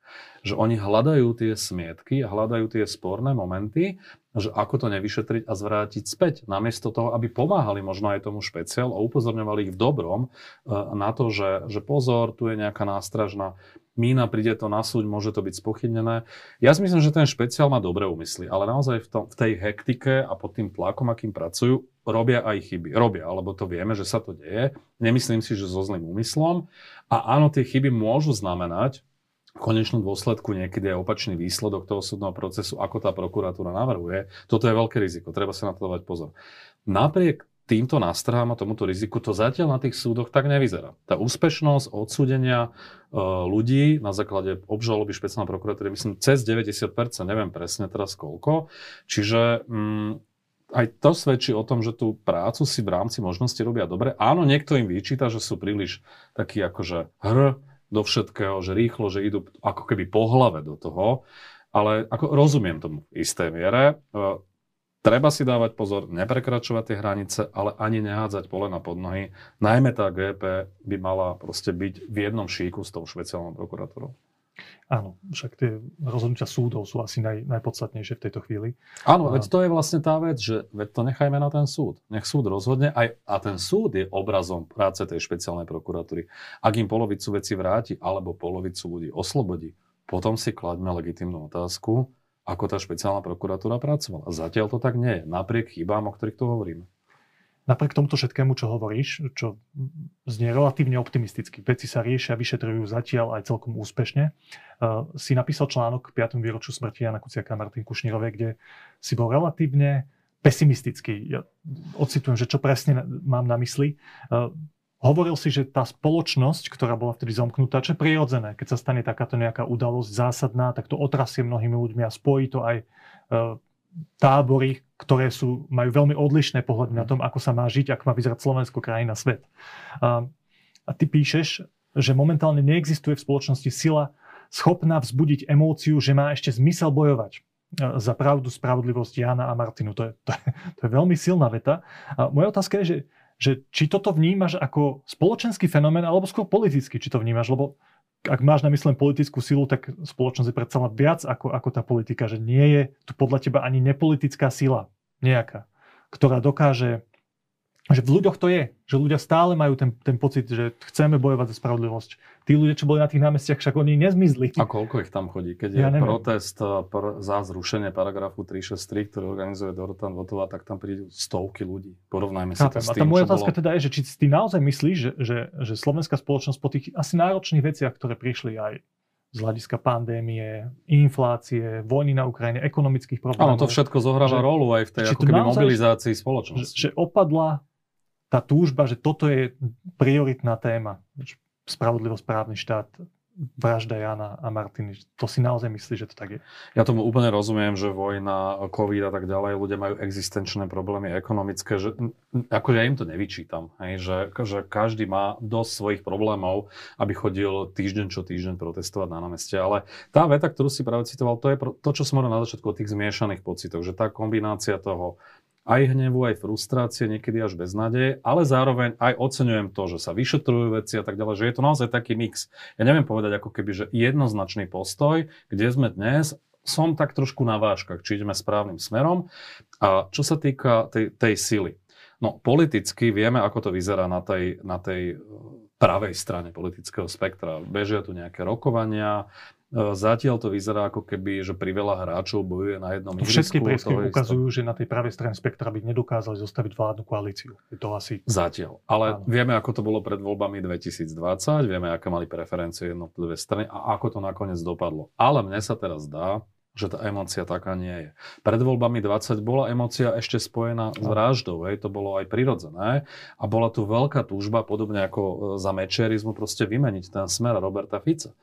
Že 0.45 0.53
oni 0.55 0.75
hľadajú 0.77 1.27
tie 1.37 1.53
smietky 1.57 2.21
a 2.21 2.29
hľadajú 2.29 2.65
tie 2.77 2.83
sporné 2.85 3.33
momenty, 3.33 3.97
že 4.35 4.51
ako 4.51 4.85
to 4.85 4.87
nevyšetriť 4.91 5.47
a 5.47 5.53
zvrátiť 5.55 6.03
späť. 6.03 6.33
Namiesto 6.45 6.91
toho, 6.91 7.15
aby 7.15 7.31
pomáhali 7.31 7.79
možno 7.79 8.11
aj 8.11 8.27
tomu 8.27 8.43
špeciál 8.43 8.91
a 8.91 8.99
upozorňovali 8.99 9.71
ich 9.71 9.73
v 9.73 9.79
dobrom 9.79 10.21
eh, 10.27 10.75
na 10.75 11.15
to, 11.15 11.31
že, 11.31 11.71
že 11.71 11.79
pozor, 11.79 12.35
tu 12.35 12.51
je 12.51 12.59
nejaká 12.59 12.83
nástražná 12.83 13.55
mína, 13.95 14.27
príde 14.27 14.53
to 14.59 14.67
na 14.67 14.83
súď, 14.83 15.07
môže 15.07 15.31
to 15.31 15.39
byť 15.39 15.55
spochybnené. 15.55 16.27
Ja 16.59 16.75
si 16.75 16.83
myslím, 16.83 16.99
že 16.99 17.15
ten 17.15 17.23
špeciál 17.23 17.71
má 17.71 17.79
dobré 17.79 18.03
úmysly, 18.03 18.45
ale 18.51 18.67
naozaj 18.67 19.07
v, 19.07 19.07
tom, 19.07 19.23
v 19.31 19.35
tej 19.35 19.51
hektike 19.55 20.19
a 20.19 20.35
pod 20.35 20.59
tým 20.59 20.67
tlakom, 20.69 21.07
akým 21.07 21.31
pracujú, 21.31 21.87
robia 22.03 22.43
aj 22.43 22.75
chyby. 22.75 22.91
Robia, 22.91 23.25
alebo 23.25 23.55
to 23.55 23.65
vieme, 23.65 23.95
že 23.95 24.03
sa 24.03 24.19
to 24.19 24.35
deje. 24.35 24.75
Nemyslím 24.99 25.39
si, 25.39 25.55
že 25.55 25.65
so 25.65 25.81
zlým 25.81 26.03
úmyslom. 26.05 26.67
A 27.07 27.39
áno, 27.39 27.47
tie 27.47 27.63
chyby 27.63 27.89
môžu 27.89 28.35
znamenať 28.35 29.01
v 29.55 29.59
konečnom 29.63 30.03
dôsledku 30.03 30.51
niekedy 30.51 30.91
aj 30.91 30.99
opačný 30.99 31.39
výsledok 31.39 31.87
toho 31.87 32.03
súdneho 32.03 32.35
procesu, 32.35 32.75
ako 32.75 32.99
tá 32.99 33.15
prokuratúra 33.15 33.71
navrhuje. 33.71 34.27
Toto 34.51 34.67
je 34.67 34.75
veľké 34.75 34.99
riziko, 34.99 35.31
treba 35.31 35.55
sa 35.55 35.71
na 35.71 35.73
to 35.73 35.87
dávať 35.87 36.03
pozor. 36.03 36.35
Napriek 36.83 37.47
týmto 37.65 37.97
nástrahám 37.97 38.53
a 38.53 38.59
tomuto 38.59 38.85
riziku 38.85 39.17
to 39.17 39.33
zatiaľ 39.33 39.77
na 39.77 39.79
tých 39.81 39.97
súdoch 39.97 40.29
tak 40.29 40.45
nevyzerá. 40.45 40.93
Tá 41.09 41.17
úspešnosť 41.17 41.89
odsúdenia 41.89 42.69
e, 42.69 43.17
ľudí 43.47 43.97
na 43.97 44.13
základe 44.13 44.61
obžaloby 44.69 45.17
špeciálnej 45.17 45.49
prokuratúry, 45.49 45.89
myslím, 45.95 46.21
cez 46.21 46.45
90%, 46.45 46.93
neviem 47.25 47.49
presne 47.49 47.89
teraz 47.89 48.13
koľko. 48.13 48.69
Čiže 49.09 49.65
mm, 49.65 50.11
aj 50.77 50.85
to 51.01 51.11
svedčí 51.17 51.51
o 51.57 51.65
tom, 51.65 51.81
že 51.81 51.93
tú 51.93 52.21
prácu 52.21 52.69
si 52.69 52.85
v 52.85 52.93
rámci 52.93 53.23
možnosti 53.23 53.57
robia 53.65 53.89
dobre. 53.89 54.13
Áno, 54.21 54.45
niekto 54.45 54.77
im 54.77 54.85
vyčíta, 54.85 55.33
že 55.33 55.41
sú 55.41 55.57
príliš 55.57 56.05
takí 56.37 56.61
akože 56.61 57.09
hr 57.21 57.57
do 57.89 58.01
všetkého, 58.01 58.61
že 58.61 58.77
rýchlo, 58.77 59.09
že 59.09 59.25
idú 59.25 59.45
ako 59.61 59.83
keby 59.85 60.09
po 60.09 60.29
hlave 60.29 60.65
do 60.65 60.75
toho, 60.77 61.27
ale 61.75 62.07
ako 62.07 62.31
rozumiem 62.31 62.79
tomu 62.79 63.03
v 63.11 63.21
istej 63.21 63.49
miere. 63.51 63.99
E, 64.15 64.39
Treba 65.05 65.29
si 65.29 65.45
dávať 65.45 65.77
pozor, 65.77 66.09
neprekračovať 66.09 66.83
tie 66.89 66.97
hranice, 66.97 67.41
ale 67.53 67.77
ani 67.77 68.01
nehádzať 68.01 68.49
pole 68.49 68.73
na 68.73 68.81
podnohy. 68.81 69.29
Najmä 69.61 69.93
tá 69.93 70.09
GP 70.09 70.65
by 70.81 70.97
mala 70.97 71.37
proste 71.37 71.69
byť 71.69 72.09
v 72.09 72.17
jednom 72.25 72.49
šíku 72.49 72.81
s 72.81 72.89
tou 72.89 73.05
špeciálnou 73.05 73.53
prokuratúrou. 73.53 74.17
Áno, 74.87 75.17
však 75.33 75.51
tie 75.57 75.81
rozhodnutia 75.99 76.47
súdov 76.47 76.87
sú 76.87 77.01
asi 77.01 77.19
naj, 77.19 77.43
najpodstatnejšie 77.49 78.15
v 78.15 78.23
tejto 78.23 78.39
chvíli. 78.45 78.69
Áno, 79.03 79.27
veď 79.33 79.49
to 79.49 79.59
je 79.65 79.69
vlastne 79.69 79.99
tá 79.99 80.15
vec, 80.21 80.37
že 80.39 80.69
veď 80.71 80.87
to 80.93 81.01
nechajme 81.03 81.37
na 81.41 81.49
ten 81.51 81.65
súd. 81.67 81.99
Nech 82.07 82.23
súd 82.23 82.47
rozhodne 82.47 82.93
aj, 82.93 83.19
a 83.25 83.35
ten 83.41 83.57
súd 83.59 83.97
je 83.97 84.05
obrazom 84.13 84.63
práce 84.63 85.03
tej 85.03 85.19
špeciálnej 85.19 85.67
prokuratúry. 85.67 86.29
Ak 86.63 86.73
im 86.79 86.87
polovicu 86.87 87.35
veci 87.35 87.57
vráti 87.57 87.99
alebo 87.99 88.37
polovicu 88.37 88.85
ľudí 88.87 89.09
oslobodí, 89.11 89.75
potom 90.05 90.37
si 90.37 90.53
kladme 90.53 90.93
legitimnú 90.93 91.49
otázku, 91.49 92.07
ako 92.45 92.63
tá 92.69 92.77
špeciálna 92.77 93.25
prokuratúra 93.25 93.81
pracovala. 93.81 94.29
Zatiaľ 94.29 94.69
to 94.69 94.77
tak 94.77 94.95
nie 95.01 95.19
je, 95.19 95.23
napriek 95.25 95.73
chybám, 95.73 96.05
o 96.05 96.13
ktorých 96.13 96.37
tu 96.37 96.45
hovoríme. 96.45 96.85
Napriek 97.65 97.97
tomuto 97.97 98.13
všetkému, 98.13 98.53
čo 98.53 98.69
hovoríš, 98.69 99.33
čo 99.33 99.57
znie 100.29 100.53
relatívne 100.53 101.01
optimisticky, 101.01 101.65
veci 101.65 101.89
sa 101.89 102.05
riešia, 102.05 102.37
vyšetrujú 102.37 102.85
zatiaľ 102.85 103.41
aj 103.41 103.49
celkom 103.49 103.73
úspešne, 103.81 104.29
uh, 104.29 105.09
si 105.17 105.33
napísal 105.33 105.65
článok 105.65 106.13
k 106.13 106.21
5. 106.29 106.45
výročiu 106.45 106.69
smrti 106.69 107.09
Jana 107.09 107.17
Kuciaka 107.17 107.57
a 107.57 107.59
Martin 107.59 107.81
Kušnírovej, 107.81 108.31
kde 108.37 108.49
si 109.01 109.17
bol 109.17 109.33
relatívne 109.33 110.05
pesimistický. 110.45 111.25
Ja 111.25 111.41
ocitujem, 111.97 112.37
že 112.37 112.45
čo 112.45 112.61
presne 112.61 113.01
mám 113.25 113.49
na 113.49 113.57
mysli. 113.57 113.97
Uh, 114.29 114.53
Hovoril 115.05 115.35
si, 115.35 115.53
že 115.53 115.67
tá 115.67 115.83
spoločnosť, 115.83 116.71
ktorá 116.71 116.95
bola 116.95 117.13
vtedy 117.13 117.35
zomknutá, 117.35 117.83
čo 117.83 117.93
je 117.93 118.01
prirodzené, 118.01 118.57
keď 118.57 118.73
sa 118.73 118.77
stane 118.81 119.03
takáto 119.03 119.35
nejaká 119.35 119.67
udalosť 119.67 120.09
zásadná, 120.09 120.71
tak 120.73 120.89
to 120.89 120.97
otrasie 120.97 121.45
mnohými 121.45 121.77
ľuďmi 121.77 122.01
a 122.01 122.09
spojí 122.09 122.49
to 122.49 122.63
aj 122.63 122.81
e, 122.81 122.85
tábory, 124.17 124.84
ktoré 124.95 125.27
sú, 125.27 125.67
majú 125.67 125.91
veľmi 125.91 126.15
odlišné 126.15 126.63
pohľady 126.63 126.95
na 126.95 127.03
tom, 127.03 127.19
ako 127.19 127.39
sa 127.39 127.51
má 127.51 127.67
žiť, 127.67 127.91
ako 127.91 128.03
má 128.07 128.13
vyzerať 128.15 128.39
Slovensko, 128.39 128.79
krajina, 128.79 129.11
svet. 129.11 129.43
A, 129.99 130.23
a 130.87 130.91
ty 130.95 131.03
píšeš, 131.03 131.67
že 131.95 132.11
momentálne 132.15 132.63
neexistuje 132.63 133.15
v 133.15 133.23
spoločnosti 133.23 133.71
sila 133.71 134.15
schopná 134.51 134.99
vzbudiť 135.03 135.51
emóciu, 135.51 135.99
že 135.99 136.15
má 136.15 136.31
ešte 136.31 136.55
zmysel 136.55 136.91
bojovať. 136.95 137.43
za 137.75 138.13
pravdu, 138.15 138.47
spravodlivosť 138.47 139.13
Jana 139.19 139.51
a 139.51 139.53
Martinu. 139.57 139.91
To 139.97 140.03
je, 140.07 140.11
to 140.23 140.31
je, 140.31 140.43
to 140.79 140.81
je 140.87 140.91
veľmi 140.91 141.15
silná 141.17 141.51
veta. 141.51 141.83
A 142.15 142.31
moja 142.31 142.51
otázka 142.55 142.79
je, 142.81 142.85
že, 142.85 142.97
že 143.35 143.51
či 143.71 143.91
toto 143.91 144.15
vnímaš 144.15 144.55
ako 144.55 145.03
spoločenský 145.03 145.67
fenomén, 145.67 146.07
alebo 146.07 146.29
skôr 146.29 146.47
politický, 146.47 147.01
či 147.01 147.11
to 147.11 147.19
vnímaš, 147.19 147.51
lebo 147.51 147.75
ak 148.27 148.41
máš 148.43 148.61
na 148.65 148.73
mysle 148.73 148.97
politickú 148.97 149.39
silu, 149.39 149.65
tak 149.69 149.89
spoločnosť 149.89 150.49
je 150.49 150.57
predsa 150.57 150.77
viac 150.91 151.21
ako, 151.23 151.53
ako 151.53 151.69
tá 151.71 151.81
politika, 151.81 152.25
že 152.25 152.41
nie 152.41 152.65
je 152.75 152.81
tu 153.05 153.15
podľa 153.15 153.39
teba 153.47 153.59
ani 153.63 153.79
nepolitická 153.79 154.51
sila 154.51 154.91
nejaká, 155.23 155.65
ktorá 156.11 156.43
dokáže 156.43 157.05
že 157.85 158.01
v 158.01 158.17
ľuďoch 158.17 158.41
to 158.41 158.49
je, 158.49 158.73
že 158.89 158.95
ľudia 158.97 159.21
stále 159.21 159.53
majú 159.53 159.77
ten, 159.77 159.93
ten 160.01 160.17
pocit, 160.17 160.49
že 160.49 160.73
chceme 160.89 161.21
bojovať 161.21 161.53
za 161.53 161.55
spravodlivosť. 161.61 162.17
Tí 162.49 162.57
ľudia, 162.57 162.73
čo 162.73 162.89
boli 162.89 162.97
na 162.97 163.05
tých 163.05 163.21
námestiach, 163.21 163.61
však 163.61 163.77
oni 163.77 163.93
nezmizli. 163.93 164.57
A 164.57 164.65
koľko 164.65 165.05
ich 165.05 165.13
tam 165.13 165.29
chodí? 165.29 165.53
Keď 165.53 165.69
je 165.69 165.81
ja 165.85 165.93
protest 165.93 166.57
eh, 166.65 166.81
pr- 166.81 167.21
za 167.21 167.45
zrušenie 167.45 167.93
paragrafu 167.93 168.41
363, 168.41 169.09
ktorý 169.13 169.25
organizuje 169.29 169.69
Dorotan 169.77 170.17
Votová, 170.17 170.49
tak 170.49 170.65
tam 170.65 170.81
prídu 170.81 171.13
stovky 171.13 171.61
ľudí. 171.61 171.93
Porovnajme 172.09 172.57
si 172.57 172.65
to 172.65 172.81
s 172.81 172.89
tým, 172.89 172.97
A 172.97 173.01
tá 173.01 173.05
moja 173.05 173.29
otázka 173.29 173.53
bolo... 173.53 173.59
teda 173.61 173.69
je, 173.77 173.79
že 173.85 173.89
či 173.93 174.01
ty 174.17 174.25
naozaj 174.33 174.61
myslíš, 174.65 174.97
že, 174.97 175.11
že, 175.21 175.37
že 175.53 175.73
slovenská 175.77 176.17
spoločnosť 176.17 176.57
po 176.57 176.69
tých 176.73 176.89
asi 176.97 177.13
náročných 177.21 177.61
veciach, 177.61 177.93
ktoré 177.93 178.17
prišli 178.17 178.57
aj 178.57 178.81
z 179.35 179.37
hľadiska 179.43 179.77
pandémie, 179.83 180.71
inflácie, 180.87 181.83
vojny 181.83 182.15
na 182.15 182.23
Ukrajine, 182.23 182.63
ekonomických 182.63 183.19
problémov. 183.19 183.59
Áno, 183.59 183.59
to 183.59 183.67
všetko 183.67 183.99
zohráva 183.99 184.39
že, 184.39 184.39
rolu 184.39 184.71
aj 184.73 184.83
v 184.87 184.91
tej 184.95 185.05
ako 185.11 185.21
keby 185.27 185.41
mobilizácii 185.51 186.13
spoločnosti. 186.15 186.71
Že, 186.71 186.87
že 186.87 186.89
opadla 186.95 187.59
tá 188.29 188.39
túžba, 188.41 188.89
že 188.89 188.97
toto 188.97 189.29
je 189.29 189.53
prioritná 189.95 190.57
téma, 190.57 191.01
spravodlivosť, 191.65 192.23
právny 192.25 192.57
štát, 192.57 192.89
vražda 193.35 193.99
Jana 193.99 194.39
a 194.39 194.47
Martiny. 194.47 194.95
To 195.19 195.27
si 195.27 195.43
naozaj 195.43 195.67
myslíš, 195.67 196.07
že 196.07 196.09
to 196.11 196.15
tak 196.15 196.29
je? 196.31 196.39
Ja 196.71 196.87
tomu 196.87 197.03
úplne 197.03 197.27
rozumiem, 197.27 197.75
že 197.75 197.91
vojna, 197.91 198.63
COVID 198.71 199.03
a 199.03 199.11
tak 199.11 199.27
ďalej, 199.27 199.59
ľudia 199.59 199.75
majú 199.75 199.95
existenčné 199.99 200.71
problémy 200.71 201.11
ekonomické, 201.11 201.75
že 201.75 201.91
akože 202.31 202.77
ja 202.79 202.87
im 202.87 202.95
to 202.95 203.03
nevyčítam, 203.03 203.75
hej, 203.83 203.99
že, 203.99 204.17
že 204.31 204.63
každý 204.63 205.03
má 205.03 205.35
dosť 205.43 205.71
svojich 205.71 206.01
problémov, 206.07 206.71
aby 206.95 207.11
chodil 207.11 207.67
týždeň 207.75 208.07
čo 208.07 208.23
týždeň 208.23 208.55
protestovať 208.55 209.07
na 209.11 209.19
námestie. 209.19 209.59
Ale 209.59 209.83
tá 210.15 210.23
veta, 210.31 210.47
ktorú 210.47 210.71
si 210.71 210.87
práve 210.87 211.03
citoval, 211.03 211.35
to 211.35 211.51
je 211.51 211.59
to, 211.59 211.89
čo 211.91 212.07
som 212.07 212.23
hovoril 212.23 212.39
na 212.39 212.43
začiatku 212.47 212.71
o 212.71 212.77
tých 212.77 212.87
zmiešaných 212.87 213.43
pocitoch, 213.43 213.83
že 213.83 213.91
tá 213.91 214.07
kombinácia 214.07 214.79
toho 214.79 215.19
aj 215.65 215.81
hnevu, 215.97 216.29
aj 216.29 216.39
frustrácie, 216.39 217.09
niekedy 217.09 217.41
až 217.41 217.57
bez 217.57 217.73
nádeje, 217.73 218.21
ale 218.21 218.45
zároveň 218.45 218.93
aj 219.01 219.17
oceňujem 219.17 219.73
to, 219.73 219.83
že 219.89 219.97
sa 219.97 220.13
vyšetrujú 220.13 220.77
veci 220.77 221.01
a 221.01 221.03
tak 221.03 221.17
ďalej, 221.17 221.35
že 221.41 221.45
je 221.49 221.55
to 221.57 221.65
naozaj 221.65 221.87
taký 221.89 222.13
mix. 222.13 222.53
Ja 222.77 222.85
neviem 222.85 223.03
povedať 223.03 223.41
ako 223.41 223.49
keby, 223.49 223.71
že 223.73 223.85
jednoznačný 223.89 224.69
postoj, 224.69 225.25
kde 225.49 225.67
sme 225.73 225.89
dnes, 225.89 226.37
som 226.65 226.93
tak 226.93 227.17
trošku 227.17 227.41
na 227.45 227.57
váškach, 227.57 228.05
či 228.05 228.21
ideme 228.21 228.33
správnym 228.33 228.77
smerom. 228.77 229.29
A 229.81 230.09
čo 230.09 230.21
sa 230.25 230.37
týka 230.37 230.89
tej, 230.89 231.13
tej 231.13 231.33
sily. 231.37 231.73
No 232.21 232.41
politicky 232.41 233.13
vieme, 233.13 233.41
ako 233.41 233.69
to 233.69 233.75
vyzerá 233.75 234.09
na 234.09 234.21
tej, 234.21 234.61
na 234.65 234.81
tej 234.81 235.17
pravej 235.77 236.15
strane 236.17 236.49
politického 236.49 237.05
spektra. 237.05 237.61
Bežia 237.61 238.01
tu 238.01 238.17
nejaké 238.17 238.41
rokovania, 238.41 239.27
E, 239.27 239.54
zatiaľ 239.75 240.39
to 240.39 240.47
vyzerá 240.47 240.87
ako 240.87 241.03
keby, 241.03 241.43
že 241.43 241.51
pri 241.51 241.75
veľa 241.75 242.07
hráčov 242.07 242.47
bojuje 242.47 242.79
na 242.79 242.95
jednom 242.95 243.11
ihrisku. 243.19 243.27
Všetky 243.27 243.57
prieskumy 243.59 244.01
ukazujú, 244.07 244.47
že 244.47 244.61
na 244.63 244.71
tej 244.71 244.87
pravej 244.87 245.11
strane 245.11 245.35
spektra 245.35 245.67
by 245.67 245.83
nedokázali 245.83 246.39
zostaviť 246.39 246.71
vládnu 246.71 247.03
koalíciu. 247.03 247.59
Je 247.67 247.75
to 247.75 247.91
asi... 247.91 248.23
Zatiaľ. 248.23 248.79
Ale 248.87 249.19
Áno. 249.19 249.27
vieme, 249.27 249.51
ako 249.51 249.75
to 249.75 249.81
bolo 249.83 249.99
pred 249.99 250.23
voľbami 250.23 250.63
2020, 250.63 251.11
vieme, 251.67 251.91
aké 251.91 252.07
mali 252.07 252.23
preferencie 252.23 252.95
jednotlivé 252.95 253.35
strany 253.35 253.67
a 253.67 253.99
ako 253.99 254.15
to 254.15 254.19
nakoniec 254.23 254.59
dopadlo. 254.63 255.11
Ale 255.19 255.43
mne 255.43 255.59
sa 255.59 255.75
teraz 255.75 256.07
dá, 256.07 256.39
že 256.75 256.91
tá 256.91 256.99
emócia 257.07 257.47
taká 257.47 257.73
nie 257.73 258.07
je. 258.07 258.09
Pred 258.43 258.59
voľbami 258.59 258.99
20 258.99 259.39
bola 259.39 259.71
emócia 259.71 260.11
ešte 260.19 260.43
spojená 260.43 260.91
s 260.91 261.03
vraždou, 261.07 261.63
hej, 261.71 261.79
to 261.79 261.87
bolo 261.87 262.19
aj 262.19 262.27
prirodzené 262.27 263.07
a 263.39 263.43
bola 263.47 263.71
tu 263.71 263.87
veľká 263.87 264.27
túžba, 264.27 264.67
podobne 264.67 265.07
ako 265.07 265.21
e, 265.23 265.35
za 265.55 265.71
mečerizmu, 265.71 266.35
proste 266.35 266.67
vymeniť 266.67 267.07
ten 267.07 267.27
smer 267.31 267.63
Roberta 267.63 268.03
Fica. 268.03 268.35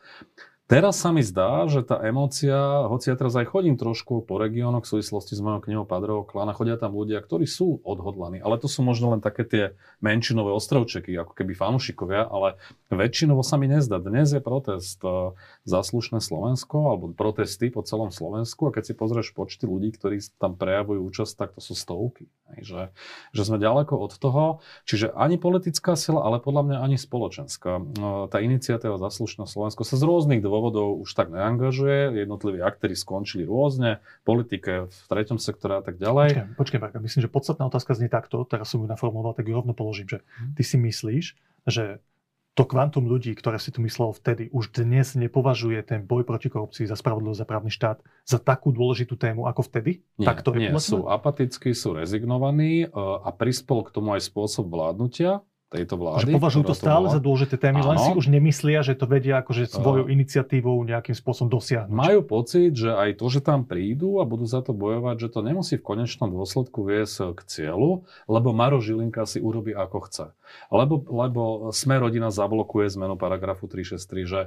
Teraz 0.71 1.02
sa 1.02 1.11
mi 1.11 1.26
zdá, 1.26 1.66
že 1.66 1.83
tá 1.83 1.99
emócia, 2.00 2.87
hoci 2.87 3.11
ja 3.11 3.16
teraz 3.19 3.35
aj 3.35 3.50
chodím 3.50 3.75
trošku 3.75 4.23
po 4.23 4.38
regiónoch 4.38 4.87
v 4.87 4.97
súvislosti 4.97 5.35
s 5.35 5.42
mojou 5.42 5.59
knihou 5.59 5.85
Padrovho 5.85 6.23
klana, 6.23 6.54
chodia 6.54 6.78
tam 6.78 6.95
ľudia, 6.95 7.18
ktorí 7.18 7.51
sú 7.51 7.83
odhodlaní, 7.83 8.38
ale 8.38 8.57
to 8.62 8.70
sú 8.70 8.81
možno 8.81 9.12
len 9.12 9.20
také 9.20 9.42
tie 9.42 9.64
menšinové 10.01 10.55
ostrovčeky, 10.55 11.18
ako 11.18 11.35
keby 11.35 11.59
fanúšikovia, 11.59 12.25
ale 12.25 12.57
väčšinovo 12.94 13.42
sa 13.42 13.59
mi 13.59 13.66
nezdá. 13.68 13.98
Dnes 13.98 14.33
je 14.33 14.40
protest 14.40 15.03
e, 15.03 15.35
za 15.66 15.81
slušné 15.83 16.22
Slovensko, 16.22 16.94
alebo 16.94 17.12
protesty 17.12 17.68
po 17.68 17.83
celom 17.83 18.14
Slovensku 18.14 18.70
a 18.70 18.72
keď 18.72 18.83
si 18.87 18.94
pozrieš 18.94 19.35
počty 19.35 19.66
ľudí, 19.66 19.92
ktorí 19.92 20.22
tam 20.38 20.55
prejavujú 20.55 21.05
účasť, 21.11 21.33
tak 21.37 21.48
to 21.53 21.61
sú 21.61 21.75
stovky. 21.75 22.31
Že, 22.53 22.92
že 23.33 23.42
sme 23.48 23.57
ďaleko 23.57 23.96
od 23.96 24.12
toho, 24.20 24.61
čiže 24.85 25.09
ani 25.16 25.40
politická 25.40 25.96
sila, 25.96 26.20
ale 26.20 26.37
podľa 26.37 26.68
mňa 26.68 26.77
ani 26.85 26.96
spoločenská. 26.96 27.72
E, 27.77 27.83
tá 28.33 28.38
iniciatíva 28.40 28.96
za 28.96 29.12
slušné 29.12 29.44
Slovensko 29.44 29.85
sa 29.85 30.01
z 30.01 30.05
rôznych 30.05 30.40
dôvodov 30.53 31.01
už 31.01 31.17
tak 31.17 31.33
neangažuje, 31.33 32.12
jednotliví 32.21 32.61
aktéry 32.61 32.93
skončili 32.93 33.49
rôzne, 33.49 34.05
politike 34.29 34.93
v 34.93 34.99
treťom 35.09 35.41
sektore 35.41 35.81
a 35.81 35.83
tak 35.83 35.97
ďalej. 35.97 36.53
Počkaj, 36.61 36.81
počkaj, 36.85 37.01
myslím, 37.01 37.25
že 37.25 37.33
podstatná 37.33 37.65
otázka 37.65 37.97
znie 37.97 38.12
takto, 38.12 38.45
teraz 38.45 38.69
som 38.69 38.85
ju 38.85 38.87
naformuloval, 38.87 39.33
tak 39.33 39.49
ju 39.49 39.57
rovno 39.57 39.73
položím, 39.73 40.12
že 40.12 40.19
mhm. 40.21 40.53
ty 40.61 40.62
si 40.62 40.77
myslíš, 40.77 41.25
že 41.65 42.05
to 42.53 42.69
kvantum 42.69 43.09
ľudí, 43.09 43.33
ktoré 43.33 43.57
si 43.57 43.73
tu 43.73 43.81
myslel 43.81 44.12
vtedy, 44.12 44.53
už 44.53 44.77
dnes 44.77 45.17
nepovažuje 45.17 45.81
ten 45.88 46.05
boj 46.05 46.29
proti 46.29 46.53
korupcii 46.53 46.85
za 46.85 47.01
spravodlivosť 47.01 47.41
za 47.41 47.49
právny 47.49 47.73
štát 47.73 47.99
za 48.29 48.37
takú 48.37 48.77
dôležitú 48.77 49.17
tému 49.17 49.49
ako 49.49 49.65
vtedy? 49.73 50.05
Nie, 50.21 50.29
tak 50.29 50.45
to 50.45 50.53
je 50.53 50.69
nie 50.69 50.73
sú 50.77 51.09
apatickí, 51.09 51.73
sú 51.73 51.97
rezignovaní 51.97 52.85
e, 52.85 52.87
a 52.93 53.33
prispel 53.33 53.88
k 53.88 53.97
tomu 53.97 54.12
aj 54.12 54.29
spôsob 54.29 54.69
vládnutia, 54.69 55.41
tejto 55.72 55.96
vlády. 55.96 56.28
Že 56.28 56.37
považujú 56.37 56.64
to 56.68 56.76
stále 56.76 57.08
to 57.08 57.16
za 57.16 57.20
dôležité 57.24 57.56
témy, 57.56 57.80
Áno. 57.80 57.96
len 57.96 57.98
si 58.04 58.11
už 58.12 58.28
nemyslia, 58.28 58.85
že 58.85 58.92
to 58.92 59.08
vedia 59.08 59.40
akože 59.40 59.72
svojou 59.72 60.12
iniciatívou 60.12 60.76
nejakým 60.85 61.16
spôsobom 61.16 61.48
dosiahnuť. 61.48 61.96
Majú 61.96 62.20
pocit, 62.28 62.76
že 62.76 62.92
aj 62.92 63.16
to, 63.16 63.26
že 63.32 63.40
tam 63.40 63.64
prídu 63.64 64.20
a 64.20 64.28
budú 64.28 64.44
za 64.44 64.61
to 64.61 64.76
bojovať, 64.76 65.16
že 65.24 65.28
to 65.32 65.40
nemusí 65.40 65.80
v 65.80 65.85
konečnom 65.85 66.28
dôsledku 66.28 66.85
viesť 66.85 67.32
k 67.32 67.40
cieľu, 67.48 68.04
lebo 68.28 68.52
Maro 68.52 68.85
Žilinka 68.85 69.24
si 69.24 69.40
urobí 69.40 69.72
ako 69.72 69.98
chce. 70.04 70.26
Lebo, 70.68 71.00
lebo 71.08 71.72
sme 71.72 71.96
rodina 71.96 72.28
zablokuje 72.28 72.92
zmenu 72.92 73.16
paragrafu 73.16 73.64
363, 73.64 74.28
že, 74.28 74.42